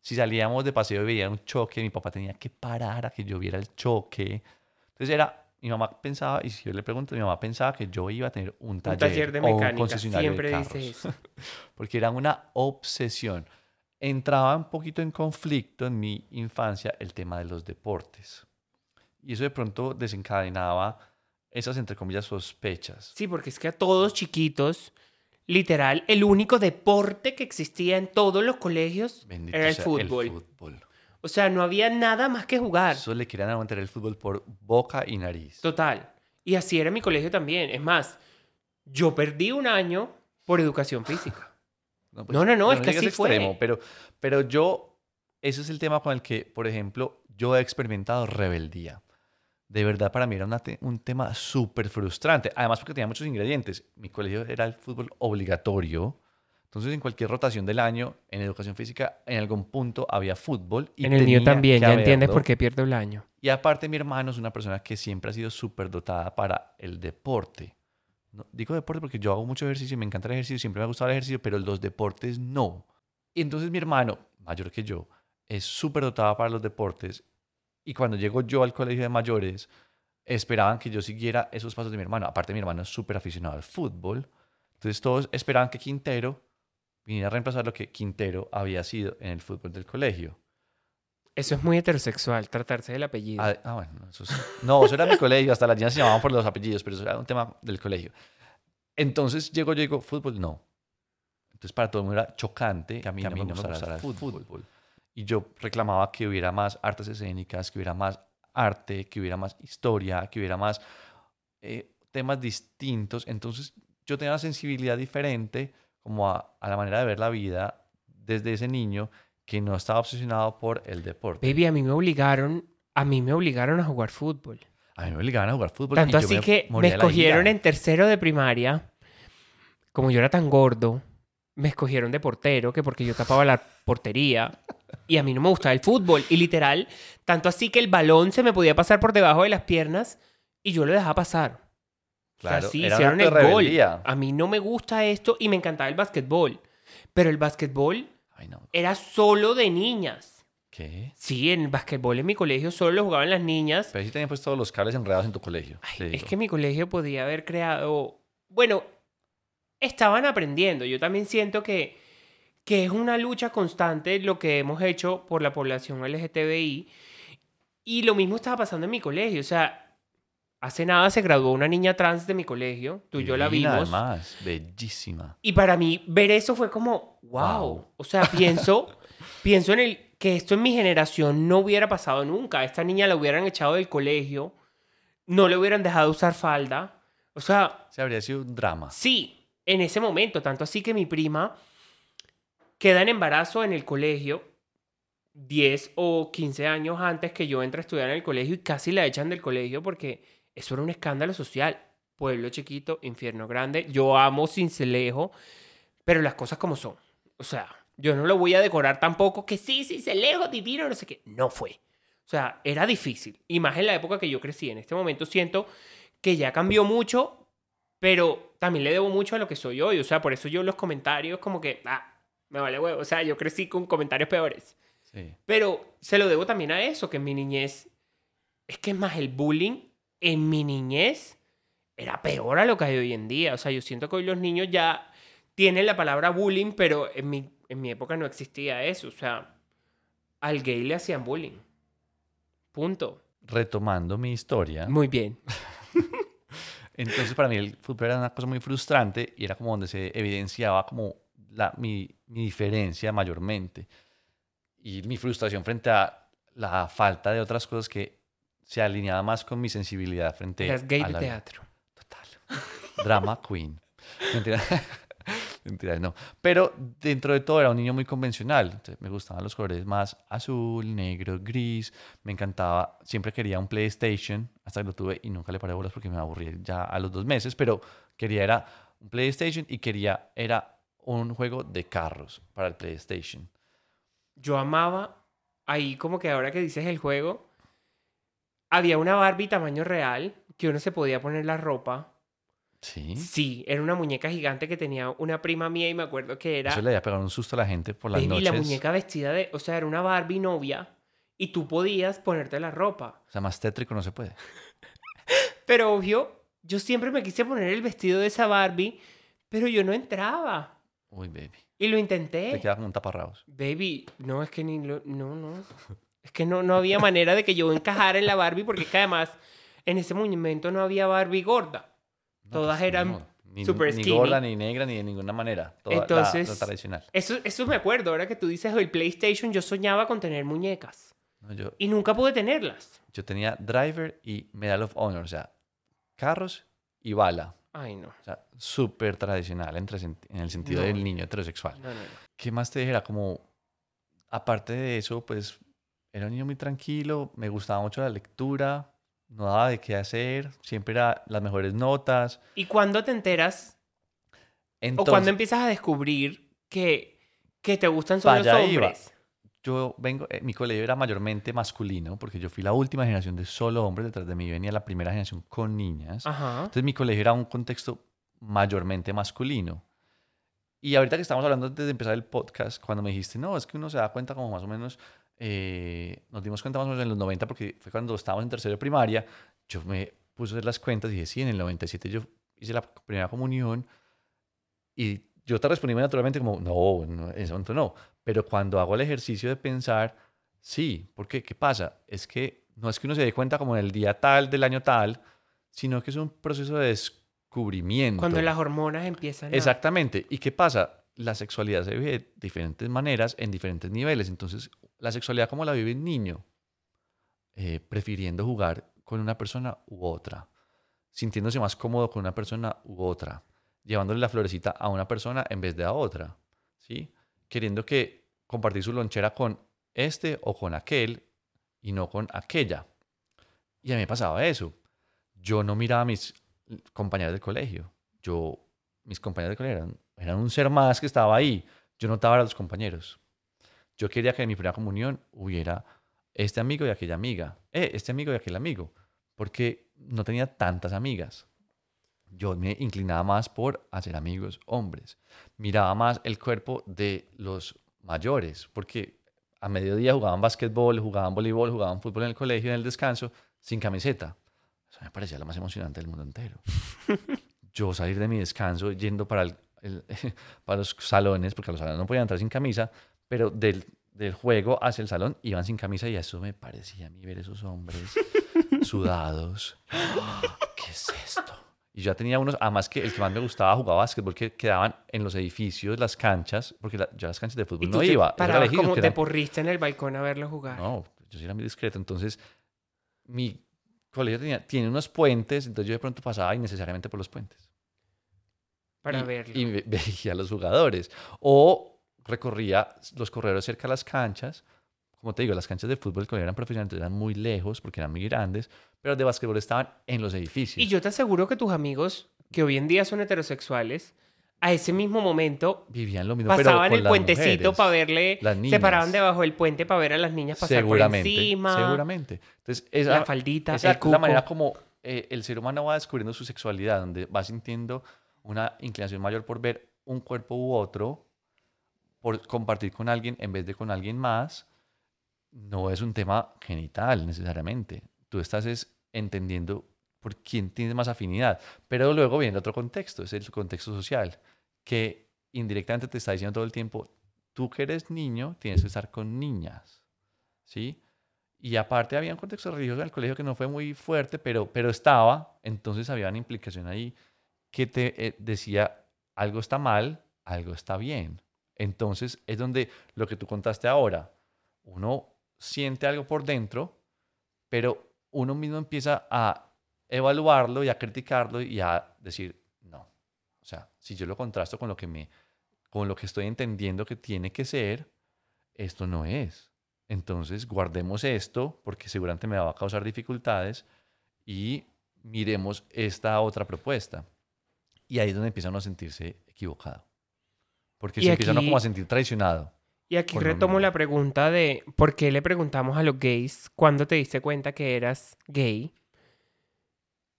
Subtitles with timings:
[0.00, 3.22] Si salíamos de paseo y veía un choque, mi papá tenía que parar a que
[3.22, 4.42] yo viera el choque.
[4.92, 8.10] Entonces era, mi mamá pensaba, y si yo le pregunto, mi mamá pensaba que yo
[8.10, 10.70] iba a tener un taller, Un taller de o un mecánica, concesionario de siempre dice
[10.70, 11.14] carros eso.
[11.74, 13.46] porque era una obsesión.
[14.00, 18.46] Entraba un poquito en conflicto en mi infancia el tema de los deportes.
[19.22, 20.98] Y eso de pronto desencadenaba
[21.52, 23.12] esas, entre comillas, sospechas.
[23.14, 24.92] Sí, porque es que a todos chiquitos,
[25.46, 30.24] literal, el único deporte que existía en todos los colegios Bendito era el fútbol.
[30.26, 30.80] el fútbol.
[31.22, 32.96] O sea, no había nada más que jugar.
[32.96, 35.60] Solo le querían aguantar el fútbol por boca y nariz.
[35.60, 36.12] Total.
[36.44, 37.70] Y así era mi colegio también.
[37.70, 38.18] Es más,
[38.84, 40.10] yo perdí un año
[40.44, 41.54] por educación física.
[42.12, 43.28] pues, No, no, no, es que así fue.
[43.30, 43.78] extremo, Pero,
[44.18, 44.98] pero yo,
[45.40, 49.02] ese es el tema con el que, por ejemplo, yo he experimentado rebeldía.
[49.68, 52.50] De verdad, para mí era una te- un tema súper frustrante.
[52.56, 53.84] Además, porque tenía muchos ingredientes.
[53.94, 56.20] Mi colegio era el fútbol obligatorio.
[56.72, 60.90] Entonces, en cualquier rotación del año, en educación física, en algún punto había fútbol.
[60.96, 63.26] Y en el mío también, ya entiendes por qué pierdo el año.
[63.42, 66.98] Y aparte, mi hermano es una persona que siempre ha sido súper dotada para el
[66.98, 67.76] deporte.
[68.30, 70.86] No, digo deporte porque yo hago mucho ejercicio me encanta el ejercicio, siempre me ha
[70.86, 72.86] gustado el ejercicio, pero los deportes no.
[73.34, 75.06] Y entonces mi hermano, mayor que yo,
[75.50, 77.22] es súper dotado para los deportes.
[77.84, 79.68] Y cuando llego yo al colegio de mayores,
[80.24, 82.24] esperaban que yo siguiera esos pasos de mi hermano.
[82.24, 84.26] Aparte, mi hermano es súper aficionado al fútbol.
[84.72, 86.40] Entonces todos esperaban que Quintero
[87.04, 90.38] viniera a reemplazar lo que Quintero había sido en el fútbol del colegio.
[91.34, 93.42] Eso es muy heterosexual, tratarse del apellido.
[93.42, 94.34] Ah, ah, bueno, eso sí.
[94.62, 97.04] No, eso era mi colegio, hasta las niñas se llamaban por los apellidos, pero eso
[97.04, 98.12] era un tema del colegio.
[98.94, 100.62] Entonces llego yo y digo, fútbol, no.
[101.52, 104.64] Entonces para todo el mundo era chocante que a mí, no, me gustara, el fútbol.
[105.14, 108.20] Y yo reclamaba que hubiera más artes escénicas, que hubiera más
[108.52, 110.80] arte, que hubiera más historia, que hubiera más
[111.62, 113.26] eh, temas distintos.
[113.26, 113.72] Entonces
[114.04, 118.52] yo tenía una sensibilidad diferente como a, a la manera de ver la vida desde
[118.52, 119.10] ese niño
[119.44, 121.46] que no estaba obsesionado por el deporte.
[121.46, 124.60] Baby, a mí me obligaron, a mí me obligaron a jugar fútbol.
[124.96, 125.96] A mí me obligaban a jugar fútbol.
[125.96, 128.90] Tanto así me que me escogieron en tercero de primaria.
[129.92, 131.02] Como yo era tan gordo,
[131.54, 134.60] me escogieron de portero, que porque yo tapaba la portería.
[135.06, 136.24] Y a mí no me gustaba el fútbol.
[136.28, 136.88] Y literal,
[137.24, 140.18] tanto así que el balón se me podía pasar por debajo de las piernas
[140.62, 141.61] y yo lo dejaba pasar.
[142.42, 143.68] Claro, o sea, sí, hicieron el gol.
[144.04, 146.60] A mí no me gusta esto y me encantaba el básquetbol.
[147.14, 148.68] Pero el básquetbol Ay, no.
[148.72, 150.44] era solo de niñas.
[150.68, 151.12] ¿Qué?
[151.14, 153.90] Sí, en el básquetbol en mi colegio solo lo jugaban las niñas.
[153.92, 155.78] Pero sí tenían pues todos los cables enredados en tu colegio.
[155.82, 158.18] Ay, es que mi colegio podía haber creado.
[158.48, 158.82] Bueno,
[159.78, 160.84] estaban aprendiendo.
[160.84, 161.96] Yo también siento que,
[162.64, 166.88] que es una lucha constante lo que hemos hecho por la población LGTBI.
[167.84, 169.40] Y lo mismo estaba pasando en mi colegio.
[169.40, 169.91] O sea,
[170.62, 173.02] hace nada se graduó una niña trans de mi colegio.
[173.10, 173.74] Tú y yo la vimos.
[173.74, 175.36] Además, bellísima.
[175.42, 177.58] Y para mí, ver eso fue como, wow.
[177.58, 177.86] Wow.
[177.96, 178.96] O sea, pienso,
[179.42, 182.60] pienso en el que esto en mi generación no hubiera pasado nunca.
[182.60, 184.54] A esta niña la hubieran echado del colegio,
[185.26, 187.02] no le hubieran dejado usar falda.
[187.34, 188.90] O sea, Se habría sido un drama.
[188.90, 191.56] sí, en ese momento, tanto así que mi prima
[192.78, 194.42] queda en embarazo en el colegio
[195.34, 198.90] 10 o 15 años antes que yo entre a estudiar en el colegio y casi
[198.90, 201.80] la echan del colegio porque eso era un escándalo social.
[202.16, 203.86] Pueblo chiquito, infierno grande.
[203.90, 205.32] Yo amo Cincelejo,
[206.04, 206.96] pero las cosas como son.
[207.36, 211.06] O sea, yo no lo voy a decorar tampoco que sí, Cincelejo, divino, no sé
[211.06, 211.22] qué.
[211.24, 211.80] No fue.
[212.24, 213.38] O sea, era difícil.
[213.48, 214.70] Y más en la época que yo crecí.
[214.70, 215.66] En este momento siento
[216.20, 217.48] que ya cambió mucho,
[217.98, 219.98] pero también le debo mucho a lo que soy hoy.
[219.98, 223.00] O sea, por eso yo los comentarios como que, ah, me vale huevo.
[223.00, 224.76] O sea, yo crecí con comentarios peores.
[225.02, 225.34] Sí.
[225.44, 227.88] Pero se lo debo también a eso, que en mi niñez,
[228.66, 229.91] es que es más el bullying
[230.22, 231.36] en mi niñez
[231.96, 233.54] era peor a lo que hay hoy en día.
[233.54, 235.10] O sea, yo siento que hoy los niños ya
[235.54, 239.08] tienen la palabra bullying, pero en mi, en mi época no existía eso.
[239.08, 239.56] O sea,
[240.40, 241.58] al gay le hacían bullying.
[242.70, 243.20] Punto.
[243.42, 245.38] Retomando mi historia, Muy bien.
[246.94, 250.16] entonces para mí el fútbol era una cosa muy frustrante y era como donde se
[250.16, 251.16] evidenciaba como
[251.50, 253.88] la, mi, mi diferencia mayormente
[254.78, 258.21] y mi frustración frente a la falta de otras cosas que
[258.72, 261.62] se alineaba más con mi sensibilidad frente Eras gay a de la teatro.
[261.92, 262.26] Total.
[263.04, 263.78] Drama queen.
[264.32, 264.62] Mentira.
[265.64, 266.14] Mentira, no.
[266.40, 268.70] Pero dentro de todo era un niño muy convencional.
[268.72, 271.92] Entonces, me gustaban los colores más azul, negro, gris.
[272.22, 272.98] Me encantaba.
[273.04, 274.48] Siempre quería un PlayStation.
[274.64, 277.12] Hasta que lo tuve y nunca le paré bolas porque me aburrí ya a los
[277.12, 277.54] dos meses.
[277.54, 277.82] Pero
[278.16, 278.64] quería era
[279.00, 283.50] un PlayStation y quería era un juego de carros para el PlayStation.
[284.34, 285.26] Yo amaba,
[285.66, 287.51] ahí como que ahora que dices el juego,
[288.72, 292.14] había una Barbie tamaño real que uno se podía poner la ropa.
[292.80, 293.14] Sí.
[293.16, 296.70] Sí, era una muñeca gigante que tenía una prima mía y me acuerdo que era...
[296.72, 298.44] Eso le había pegado un susto a la gente por las Baby, noches.
[298.44, 299.50] la muñeca vestida de...
[299.52, 300.88] O sea, era una Barbie novia
[301.36, 303.20] y tú podías ponerte la ropa.
[303.28, 304.34] O sea, más tétrico no se puede.
[305.66, 308.98] Pero obvio, yo siempre me quise poner el vestido de esa Barbie,
[309.48, 310.78] pero yo no entraba.
[311.10, 311.52] Uy, baby.
[311.78, 312.58] Y lo Te intenté.
[312.58, 313.44] queda como un taparrabos.
[313.46, 315.02] Baby, no, es que ni lo...
[315.04, 315.52] No, no.
[316.22, 318.88] Es que no, no había manera de que yo encajara en la Barbie porque es
[318.88, 319.30] que además
[319.86, 321.92] en ese momento no había Barbie gorda.
[322.44, 324.16] No, Todas pues, eran no, ni, super ni skinny.
[324.16, 325.74] gorda, ni negra, ni de ninguna manera.
[325.82, 327.04] Toda la- Entonces- la, tradicional.
[327.12, 331.14] Eso, eso me acuerdo, ahora que tú dices el PlayStation, yo soñaba con tener muñecas
[331.40, 333.00] No, yo, y nunca pude tenerlas.
[333.12, 335.52] yo tenía driver y medal of honor, o sea,
[336.16, 336.64] carros
[337.00, 337.56] y bala.
[337.72, 338.08] Ay, no.
[338.08, 340.86] O sea, súper tradicional entre en el sentido No.
[340.86, 341.80] del niño heterosexual.
[341.80, 342.00] No, no, no.
[342.36, 343.02] ¿Qué más te dijera?
[343.02, 343.40] Como,
[344.28, 345.58] aparte de eso, pues
[346.12, 348.92] era un niño muy tranquilo, me gustaba mucho la lectura,
[349.28, 352.40] no daba de qué hacer, siempre era las mejores notas.
[352.54, 353.78] ¿Y cuándo te enteras
[354.32, 354.36] o
[354.80, 357.18] Entonces, cuándo empiezas a descubrir que,
[357.62, 358.86] que te gustan solo los allá iba.
[358.86, 359.12] hombres?
[359.62, 363.44] yo vengo, eh, mi colegio era mayormente masculino, porque yo fui la última generación de
[363.44, 366.26] solo hombres, detrás de mí venía la primera generación con niñas.
[366.26, 366.58] Ajá.
[366.58, 368.04] Entonces mi colegio era un contexto
[368.40, 369.84] mayormente masculino.
[370.80, 373.76] Y ahorita que estamos hablando desde empezar el podcast, cuando me dijiste, no, es que
[373.76, 374.98] uno se da cuenta como más o menos,
[375.38, 378.50] eh, nos dimos cuenta más o menos en los 90, porque fue cuando estábamos en
[378.50, 379.24] tercero de primaria,
[379.68, 382.22] yo me puse a hacer las cuentas y dije, sí, en el 97 yo
[382.58, 383.86] hice la primera comunión
[384.94, 387.94] y yo te respondí naturalmente como, no, no, en ese momento no.
[388.22, 390.16] Pero cuando hago el ejercicio de pensar,
[390.60, 391.98] sí, porque ¿qué pasa?
[392.06, 394.64] Es que no es que uno se dé cuenta como en el día tal, del
[394.64, 395.20] año tal,
[395.70, 398.20] sino que es un proceso de descubrimiento.
[398.20, 399.56] Cuando las hormonas empiezan a...
[399.56, 400.26] Exactamente.
[400.28, 401.01] ¿Y qué pasa?
[401.14, 404.28] La sexualidad se vive de diferentes maneras, en diferentes niveles.
[404.28, 406.44] Entonces, la sexualidad como la vive el niño,
[407.54, 410.48] eh, prefiriendo jugar con una persona u otra,
[411.10, 413.44] sintiéndose más cómodo con una persona u otra,
[413.84, 416.36] llevándole la florecita a una persona en vez de a otra,
[416.78, 417.12] ¿sí?
[417.48, 419.58] Queriendo que compartir su lonchera con
[419.92, 421.26] este o con aquel
[421.82, 422.86] y no con aquella.
[423.82, 424.72] Y a mí me pasaba eso.
[425.34, 426.32] Yo no miraba a mis
[426.92, 427.92] compañeros del colegio.
[428.22, 428.64] Yo,
[429.04, 431.64] mis compañeros colegio eran, eran un ser más que estaba ahí.
[431.98, 433.20] Yo notaba a los compañeros.
[433.96, 435.84] Yo quería que en mi primera comunión hubiera
[436.34, 437.58] este amigo y aquella amiga.
[437.72, 438.92] Eh, este amigo y aquel amigo.
[439.34, 441.46] Porque no tenía tantas amigas.
[442.30, 445.18] Yo me inclinaba más por hacer amigos hombres.
[445.56, 448.68] Miraba más el cuerpo de los mayores.
[448.72, 449.20] Porque
[449.60, 453.78] a mediodía jugaban básquetbol, jugaban voleibol, jugaban fútbol en el colegio, en el descanso, sin
[453.78, 454.36] camiseta.
[454.90, 456.60] Eso me parecía lo más emocionante del mundo entero.
[457.74, 460.04] Yo salir de mi descanso yendo para, el- el-
[460.64, 462.90] para los salones, porque a los salones no podían entrar sin camisa,
[463.28, 467.10] pero del, del juego hacia el salón iban sin camisa y eso me parecía a
[467.10, 468.14] mí ver esos hombres
[468.82, 469.78] sudados.
[470.76, 471.52] ¿Qué es esto?
[471.94, 474.54] Y yo ya tenía unos, además que el que más me gustaba jugaba básquetbol, que
[474.54, 477.90] quedaban en los edificios, las canchas, porque la- yo a las canchas de Y fútbol
[477.90, 478.34] tú no te iba.
[478.34, 480.78] parabas como te porriste en el balcón a verlo jugar.
[480.78, 481.98] no, yo sí era muy discreto.
[481.98, 482.38] Entonces,
[483.26, 483.62] mi
[484.12, 487.68] colegio tenía, tiene unos puentes, entonces yo de pronto pasaba innecesariamente por los puentes.
[489.00, 489.54] para y, verlo.
[489.58, 491.10] Y ve- veía a los jugadores.
[491.40, 494.64] O recorría los corredores cerca de las canchas.
[495.20, 498.10] Como te digo, las canchas de fútbol que eran profesionales eran muy lejos porque eran
[498.10, 498.68] muy grandes,
[499.00, 500.84] pero las de básquetbol estaban en los edificios.
[500.84, 504.14] Y yo te aseguro que tus amigos, que hoy en día son heterosexuales,
[504.62, 507.76] a ese mismo momento Vivían lo mismo, pero pasaban con el puentecito mujeres.
[507.76, 508.38] para verle,
[508.70, 512.40] se paraban debajo del puente para ver a las niñas pasar seguramente, por encima, seguramente.
[512.58, 514.12] Entonces, esa, la faldita, Esa el cuco.
[514.12, 518.04] la manera como eh, el ser humano va descubriendo su sexualidad, donde va sintiendo
[518.44, 521.26] una inclinación mayor por ver un cuerpo u otro,
[522.20, 524.68] por compartir con alguien en vez de con alguien más.
[525.50, 528.04] No es un tema genital necesariamente.
[528.28, 529.84] Tú estás es entendiendo
[530.22, 531.60] por quién tienes más afinidad.
[531.88, 534.38] Pero luego viene otro contexto, es el contexto social,
[534.84, 537.10] que indirectamente te está diciendo todo el tiempo,
[537.52, 540.02] tú que eres niño, tienes que estar con niñas.
[540.64, 541.02] ¿Sí?
[541.58, 544.72] Y aparte había un contexto religioso en el colegio que no fue muy fuerte, pero,
[544.72, 545.60] pero estaba.
[545.62, 547.14] Entonces había una implicación ahí
[547.70, 551.40] que te eh, decía, algo está mal, algo está bien.
[551.76, 554.32] Entonces es donde lo que tú contaste ahora,
[554.82, 557.00] uno siente algo por dentro,
[557.68, 559.72] pero uno mismo empieza a
[560.08, 562.61] evaluarlo y a criticarlo y a decir.
[563.62, 565.28] O sea, si yo lo contrasto con lo que me,
[565.90, 568.10] con lo que estoy entendiendo que tiene que ser,
[568.74, 569.70] esto no es.
[570.08, 573.86] Entonces, guardemos esto porque seguramente me va a causar dificultades
[574.44, 574.84] y
[575.22, 577.24] miremos esta otra propuesta.
[578.08, 580.04] Y ahí es donde empieza uno a sentirse equivocado.
[580.98, 582.72] Porque Y se empieza uno aquí- como a sentir traicionado.
[583.08, 587.14] Y aquí retomo la pregunta de por qué le preguntamos a los gays cuándo te
[587.16, 588.92] diste cuenta que eras gay.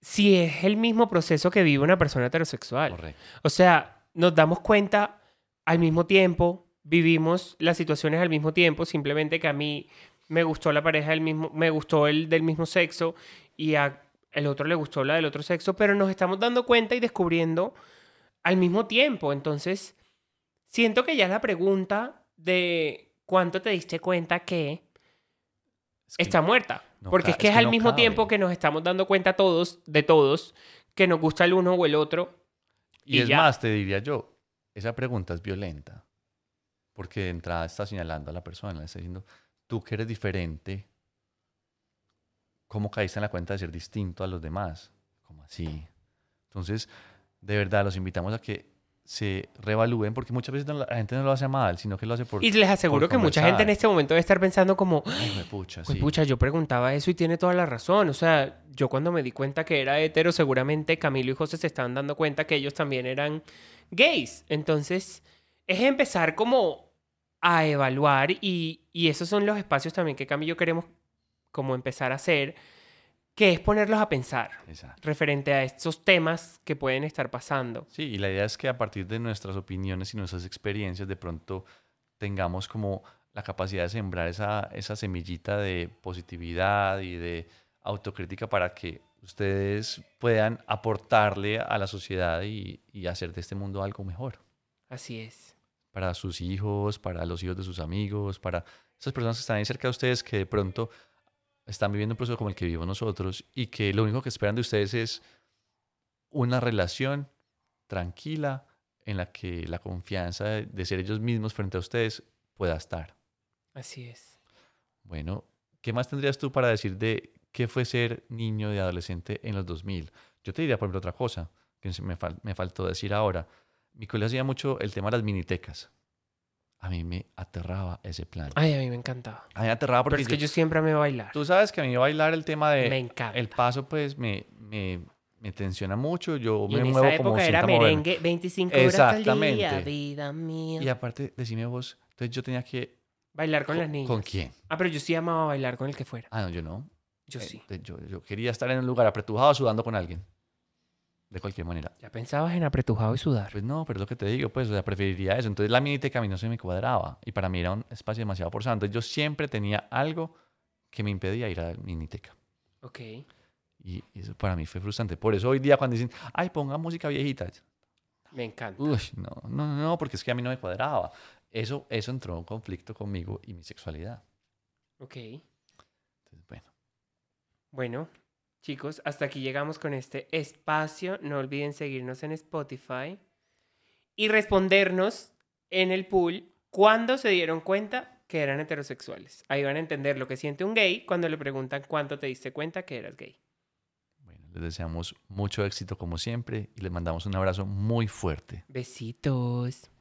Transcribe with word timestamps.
Si 0.03 0.35
es 0.35 0.65
el 0.65 0.75
mismo 0.75 1.09
proceso 1.09 1.49
que 1.49 1.63
vive 1.63 1.83
una 1.83 1.97
persona 1.97 2.25
heterosexual. 2.25 2.91
Correcto. 2.91 3.21
O 3.41 3.49
sea, 3.49 4.03
nos 4.13 4.35
damos 4.35 4.59
cuenta 4.59 5.21
al 5.65 5.79
mismo 5.79 6.05
tiempo, 6.05 6.67
vivimos 6.83 7.55
las 7.57 7.77
situaciones 7.77 8.21
al 8.21 8.29
mismo 8.29 8.53
tiempo, 8.53 8.85
simplemente 8.85 9.39
que 9.39 9.47
a 9.47 9.53
mí 9.53 9.87
me 10.27 10.43
gustó 10.43 10.73
la 10.73 10.83
pareja 10.83 11.11
del 11.11 11.21
mismo, 11.21 11.49
me 11.53 11.69
gustó 11.69 12.07
el 12.07 12.27
del 12.27 12.43
mismo 12.43 12.65
sexo 12.65 13.15
y 13.55 13.75
a 13.75 14.01
el 14.33 14.47
otro 14.47 14.67
le 14.67 14.75
gustó 14.75 15.03
la 15.03 15.15
del 15.15 15.25
otro 15.25 15.41
sexo, 15.41 15.75
pero 15.75 15.95
nos 15.95 16.09
estamos 16.09 16.39
dando 16.39 16.65
cuenta 16.65 16.95
y 16.95 16.99
descubriendo 16.99 17.73
al 18.43 18.57
mismo 18.57 18.87
tiempo. 18.87 19.31
Entonces, 19.31 19.95
siento 20.65 21.05
que 21.05 21.15
ya 21.15 21.27
la 21.27 21.39
pregunta 21.39 22.25
de 22.35 23.13
cuánto 23.25 23.61
te 23.61 23.69
diste 23.69 23.99
cuenta 23.99 24.39
que 24.41 24.82
que 26.17 26.23
está 26.23 26.41
muerta. 26.41 26.83
no 27.01 27.09
porque 27.09 27.31
es 27.31 27.37
que 27.37 27.47
es 27.47 27.51
es, 27.51 27.55
que 27.55 27.59
al 27.59 27.65
no 27.65 27.71
mismo 27.71 27.89
cabe. 27.91 28.01
tiempo 28.01 28.27
que 28.27 28.37
nos 28.37 28.51
estamos 28.51 28.83
dando 28.83 29.07
cuenta 29.07 29.35
todos, 29.35 29.79
de 29.85 30.03
todos, 30.03 30.53
que 30.95 31.07
nos 31.07 31.19
gusta 31.19 31.45
el 31.45 31.53
uno 31.53 31.73
o 31.73 31.85
el 31.85 31.95
otro. 31.95 32.37
Y, 33.05 33.17
Y 33.17 33.21
es 33.21 33.27
ya. 33.27 33.37
más, 33.37 33.59
te 33.59 33.69
diría 33.69 33.99
yo, 33.99 34.35
esa 34.73 34.93
pregunta 34.95 35.33
es 35.33 35.41
violenta. 35.41 36.05
Porque 36.93 37.21
de 37.21 37.29
entrada 37.29 37.65
está 37.65 37.85
señalando 37.85 38.29
a 38.29 38.33
la 38.33 38.43
persona, 38.43 38.79
le 38.79 38.85
está 38.85 38.99
diciendo, 38.99 39.25
tú 39.67 39.81
que 39.83 39.95
eres 39.95 40.07
diferente, 40.07 40.87
¿cómo 42.67 42.89
caíste 42.91 43.19
en 43.19 43.23
la 43.23 43.29
cuenta 43.29 43.53
de 43.53 43.59
ser 43.59 43.71
distinto 43.71 44.23
a 44.23 44.27
los 44.27 44.41
demás? 44.41 44.91
¿Cómo 45.23 45.43
así? 45.43 45.87
Entonces, 46.45 46.87
de 47.41 47.57
verdad, 47.57 47.83
los 47.83 47.95
invitamos 47.95 48.33
a 48.33 48.39
que 48.39 48.72
se 49.05 49.49
reevalúen, 49.61 50.13
porque 50.13 50.31
muchas 50.31 50.53
veces 50.53 50.67
no- 50.67 50.85
la 50.85 50.95
gente 50.95 51.15
no 51.15 51.23
lo 51.23 51.31
hace 51.31 51.47
mal, 51.47 51.77
sino 51.77 51.97
que 51.97 52.05
lo 52.05 52.13
hace 52.13 52.25
por... 52.25 52.43
Y 52.43 52.51
les 52.51 52.69
aseguro 52.69 53.09
que 53.09 53.17
mucha 53.17 53.43
gente 53.43 53.63
en 53.63 53.69
este 53.69 53.85
momento 53.87 54.13
debe 54.13 54.21
estar 54.21 54.39
pensando 54.39 54.77
como, 54.77 55.03
Ay, 55.05 55.33
huepucha, 55.37 55.83
pues 55.83 55.97
sí. 55.97 56.01
pucha, 56.01 56.23
yo 56.23 56.37
preguntaba 56.37 56.93
eso 56.93 57.11
y 57.11 57.13
tiene 57.13 57.37
toda 57.37 57.53
la 57.53 57.65
razón. 57.65 58.07
O 58.09 58.13
sea, 58.13 58.61
yo 58.71 58.87
cuando 58.87 59.11
me 59.11 59.21
di 59.21 59.31
cuenta 59.33 59.65
que 59.65 59.81
era 59.81 59.99
hetero, 59.99 60.31
seguramente 60.31 60.97
Camilo 60.97 61.31
y 61.31 61.35
José 61.35 61.57
se 61.57 61.67
estaban 61.67 61.93
dando 61.93 62.15
cuenta 62.15 62.45
que 62.47 62.55
ellos 62.55 62.73
también 62.73 63.05
eran 63.05 63.43
gays. 63.91 64.45
Entonces, 64.47 65.21
es 65.67 65.81
empezar 65.81 66.35
como 66.35 66.89
a 67.41 67.65
evaluar 67.65 68.31
y, 68.31 68.81
y 68.93 69.09
esos 69.09 69.27
son 69.27 69.45
los 69.45 69.57
espacios 69.57 69.93
también 69.93 70.15
que 70.15 70.25
Camilo 70.25 70.55
queremos 70.55 70.85
como 71.51 71.75
empezar 71.75 72.13
a 72.13 72.15
hacer, 72.15 72.55
que 73.35 73.51
es 73.51 73.59
ponerlos 73.59 73.99
a 73.99 74.09
pensar 74.09 74.51
Exacto. 74.67 75.01
referente 75.07 75.53
a 75.53 75.63
estos 75.63 76.03
temas 76.03 76.59
que 76.63 76.75
pueden 76.75 77.03
estar 77.03 77.31
pasando. 77.31 77.87
Sí, 77.89 78.03
y 78.03 78.17
la 78.17 78.29
idea 78.29 78.45
es 78.45 78.57
que 78.57 78.67
a 78.67 78.77
partir 78.77 79.07
de 79.07 79.19
nuestras 79.19 79.55
opiniones 79.55 80.13
y 80.13 80.17
nuestras 80.17 80.45
experiencias, 80.45 81.07
de 81.07 81.15
pronto 81.15 81.65
tengamos 82.17 82.67
como 82.67 83.03
la 83.33 83.41
capacidad 83.41 83.83
de 83.83 83.89
sembrar 83.89 84.27
esa, 84.27 84.69
esa 84.73 84.95
semillita 84.95 85.57
de 85.57 85.89
positividad 86.01 86.99
y 86.99 87.17
de 87.17 87.47
autocrítica 87.81 88.47
para 88.47 88.73
que 88.73 89.01
ustedes 89.23 90.01
puedan 90.19 90.63
aportarle 90.67 91.59
a 91.59 91.77
la 91.77 91.87
sociedad 91.87 92.43
y, 92.43 92.81
y 92.91 93.07
hacer 93.07 93.33
de 93.33 93.41
este 93.41 93.55
mundo 93.55 93.81
algo 93.81 94.03
mejor. 94.03 94.39
Así 94.89 95.19
es. 95.19 95.55
Para 95.91 96.13
sus 96.13 96.41
hijos, 96.41 96.99
para 96.99 97.25
los 97.25 97.41
hijos 97.43 97.57
de 97.57 97.63
sus 97.63 97.79
amigos, 97.79 98.39
para 98.39 98.63
esas 98.99 99.13
personas 99.13 99.37
que 99.37 99.41
están 99.41 99.57
ahí 99.57 99.65
cerca 99.65 99.87
de 99.87 99.91
ustedes 99.91 100.23
que 100.23 100.37
de 100.37 100.45
pronto 100.45 100.89
están 101.65 101.91
viviendo 101.91 102.13
un 102.13 102.17
proceso 102.17 102.37
como 102.37 102.49
el 102.49 102.55
que 102.55 102.65
vivimos 102.65 102.87
nosotros 102.87 103.45
y 103.53 103.67
que 103.67 103.93
lo 103.93 104.03
único 104.03 104.21
que 104.21 104.29
esperan 104.29 104.55
de 104.55 104.61
ustedes 104.61 104.93
es 104.93 105.21
una 106.29 106.59
relación 106.59 107.29
tranquila 107.87 108.65
en 109.05 109.17
la 109.17 109.31
que 109.31 109.67
la 109.67 109.79
confianza 109.79 110.45
de, 110.45 110.85
ser 110.85 110.99
ellos 110.99 111.19
mismos 111.19 111.53
frente 111.53 111.77
a 111.77 111.79
ustedes 111.79 112.23
pueda 112.55 112.75
estar. 112.75 113.15
Así 113.73 114.07
es. 114.07 114.39
Bueno, 115.03 115.45
¿qué 115.81 115.93
más 115.93 116.07
tendrías 116.07 116.37
tú 116.37 116.51
para 116.51 116.69
decir 116.69 116.97
de 116.97 117.33
qué 117.51 117.67
fue 117.67 117.85
ser 117.85 118.25
niño 118.29 118.69
de 118.69 118.79
adolescente 118.79 119.39
en 119.47 119.55
los 119.55 119.65
2000? 119.65 120.11
Yo 120.43 120.53
te 120.53 120.61
diría, 120.61 120.77
por 120.77 120.87
ejemplo, 120.87 120.99
otra 120.99 121.13
cosa 121.13 121.51
que 121.79 121.89
me, 122.01 122.17
fal- 122.17 122.39
me 122.43 122.55
faltó 122.55 122.87
decir 122.87 123.13
ahora. 123.13 123.47
Mi 123.93 124.07
colegio 124.07 124.27
hacía 124.27 124.43
mucho 124.43 124.79
el 124.79 124.91
tema 124.93 125.09
de 125.09 125.17
las 125.17 125.23
minitecas. 125.23 125.91
A 126.83 126.89
mí 126.89 127.03
me 127.05 127.25
aterraba 127.37 128.01
ese 128.03 128.25
plan. 128.25 128.49
Ay, 128.55 128.73
a 128.73 128.77
mí 128.77 128.89
me 128.89 128.95
encantaba. 128.95 129.47
A 129.53 129.61
mí 129.61 129.67
me 129.67 129.71
aterraba 129.71 130.03
porque 130.03 130.15
Pero 130.17 130.21
es 130.23 130.27
que 130.27 130.35
yo- 130.37 130.41
yo 130.41 130.47
siempre 130.49 130.81
me 130.81 130.93
bailar. 130.93 131.31
tú 131.31 131.45
sabes 131.45 131.71
que 131.71 131.79
a 131.79 131.85
mí 131.85 131.95
bailar 131.95 132.33
el 132.33 132.43
tema 132.43 132.71
de 132.71 132.89
Me 132.89 132.97
encanta. 132.99 133.39
el 133.39 133.47
paso 133.47 133.87
pues 133.87 134.17
me, 134.17 134.47
me, 134.59 134.99
me 135.39 135.53
tensiona 135.53 135.95
mucho. 135.95 136.35
Yo 136.35 136.67
Y 136.69 136.73
me 136.75 136.81
en 136.81 136.91
muevo 136.91 137.07
esa 137.07 137.17
como 137.17 137.29
época 137.29 137.45
era 137.47 137.59
sienta 137.61 137.67
moverme. 137.73 137.85
merengue 138.01 138.19
25 138.21 138.75
horas 138.75 138.99
al 138.99 139.23
día, 139.23 139.31
Exactamente. 139.33 139.81
vida 139.89 140.33
mía. 140.33 140.81
Y 140.83 140.89
aparte, 140.89 141.33
decime 141.37 141.65
vos, 141.65 141.97
entonces 142.09 142.35
yo 142.35 142.43
tenía 142.43 142.63
que... 142.63 142.97
Bailar 143.31 143.65
con 143.65 143.77
las 143.77 143.89
niñas. 143.89 144.07
¿Con 144.09 144.21
quién? 144.21 144.51
Ah, 144.67 144.75
pero 144.77 144.89
yo 144.89 144.99
sí 144.99 145.15
amaba 145.15 145.45
bailar 145.45 145.77
con 145.77 145.87
el 145.89 145.95
que 145.95 146.03
fuera. 146.05 146.27
Ah, 146.31 146.41
no, 146.41 146.49
yo 146.49 146.61
no. 146.61 146.87
Yo 147.27 147.39
Eh, 147.39 147.43
sí. 147.43 147.63
te- 147.65 147.79
Yo, 147.79 147.97
yo 148.07 148.21
quería 148.23 148.51
estar 148.51 148.69
en 148.69 148.79
un 148.79 148.85
lugar 148.85 149.07
apretujado 149.07 149.53
sudando 149.53 149.83
con 149.85 149.95
alguien. 149.95 150.23
De 151.33 151.39
cualquier 151.39 151.65
manera. 151.65 151.91
Ya 151.99 152.11
pensabas 152.11 152.53
en 152.53 152.63
apretujado 152.63 153.15
y 153.15 153.17
sudar. 153.17 153.51
Pues 153.51 153.63
no, 153.63 153.85
pero 153.85 153.97
es 153.97 154.01
lo 154.01 154.05
que 154.05 154.15
te 154.15 154.27
digo, 154.27 154.49
pues, 154.49 154.69
o 154.69 154.73
sea, 154.73 154.85
preferiría 154.85 155.35
eso. 155.35 155.47
Entonces 155.47 155.71
la 155.71 155.81
miniteca 155.81 156.19
a 156.19 156.21
mí 156.21 156.27
no 156.27 156.37
se 156.37 156.47
me 156.47 156.59
cuadraba. 156.59 157.17
Y 157.25 157.31
para 157.31 157.49
mí 157.49 157.59
era 157.59 157.71
un 157.71 157.83
espacio 157.89 158.21
demasiado 158.21 158.51
forzado. 158.51 158.75
Entonces 158.75 158.93
yo 158.93 159.01
siempre 159.01 159.47
tenía 159.47 159.87
algo 159.89 160.35
que 160.91 161.01
me 161.01 161.09
impedía 161.09 161.49
ir 161.49 161.59
a 161.59 161.73
la 161.73 161.77
miniteca. 161.81 162.35
Ok. 162.81 162.99
Y, 162.99 163.25
y 164.13 164.19
eso 164.19 164.35
para 164.35 164.55
mí 164.55 164.67
fue 164.67 164.79
frustrante. 164.79 165.17
Por 165.17 165.33
eso 165.33 165.49
hoy 165.49 165.57
día 165.57 165.75
cuando 165.75 165.95
dicen, 165.95 166.11
ay, 166.33 166.51
ponga 166.51 166.77
música 166.77 167.07
viejita. 167.07 167.47
Me 168.31 168.43
encanta. 168.43 168.83
Uy, 168.83 168.99
no, 169.15 169.41
no, 169.49 169.67
no, 169.67 169.75
no, 169.75 169.97
porque 169.97 170.17
es 170.17 170.23
que 170.23 170.29
a 170.29 170.35
mí 170.35 170.43
no 170.43 170.51
me 170.51 170.59
cuadraba. 170.59 171.11
Eso, 171.49 171.87
eso 171.89 172.11
entró 172.11 172.37
en 172.37 172.43
conflicto 172.43 172.93
conmigo 172.93 173.41
y 173.43 173.55
mi 173.55 173.63
sexualidad. 173.63 174.21
Ok. 174.99 175.15
Entonces, 175.15 176.47
bueno. 176.47 176.63
Bueno, 177.71 178.07
chicos, 178.63 179.01
hasta 179.05 179.25
aquí 179.25 179.41
llegamos 179.41 179.77
con 179.77 179.93
este 179.93 180.27
espacio. 180.31 181.19
No 181.21 181.37
olviden 181.37 181.73
seguirnos 181.73 182.23
en 182.23 182.31
Spotify 182.31 183.19
y 184.15 184.29
respondernos 184.29 185.33
en 185.69 185.91
el 185.91 186.07
pool 186.07 186.51
cuándo 186.71 187.19
se 187.19 187.29
dieron 187.29 187.61
cuenta 187.61 188.23
que 188.27 188.39
eran 188.39 188.59
heterosexuales. 188.59 189.43
Ahí 189.49 189.63
van 189.63 189.75
a 189.75 189.79
entender 189.79 190.17
lo 190.17 190.27
que 190.27 190.37
siente 190.37 190.63
un 190.63 190.73
gay 190.73 191.05
cuando 191.05 191.29
le 191.29 191.37
preguntan 191.37 191.83
cuándo 191.87 192.17
te 192.17 192.27
diste 192.27 192.51
cuenta 192.51 192.83
que 192.83 192.97
eras 192.97 193.15
gay. 193.17 193.37
Bueno, 194.19 194.41
les 194.53 194.63
deseamos 194.63 195.13
mucho 195.27 195.65
éxito 195.65 195.97
como 195.97 196.17
siempre 196.17 196.71
y 196.75 196.81
les 196.81 196.91
mandamos 196.91 197.25
un 197.25 197.35
abrazo 197.35 197.65
muy 197.65 198.07
fuerte. 198.07 198.63
Besitos. 198.69 199.92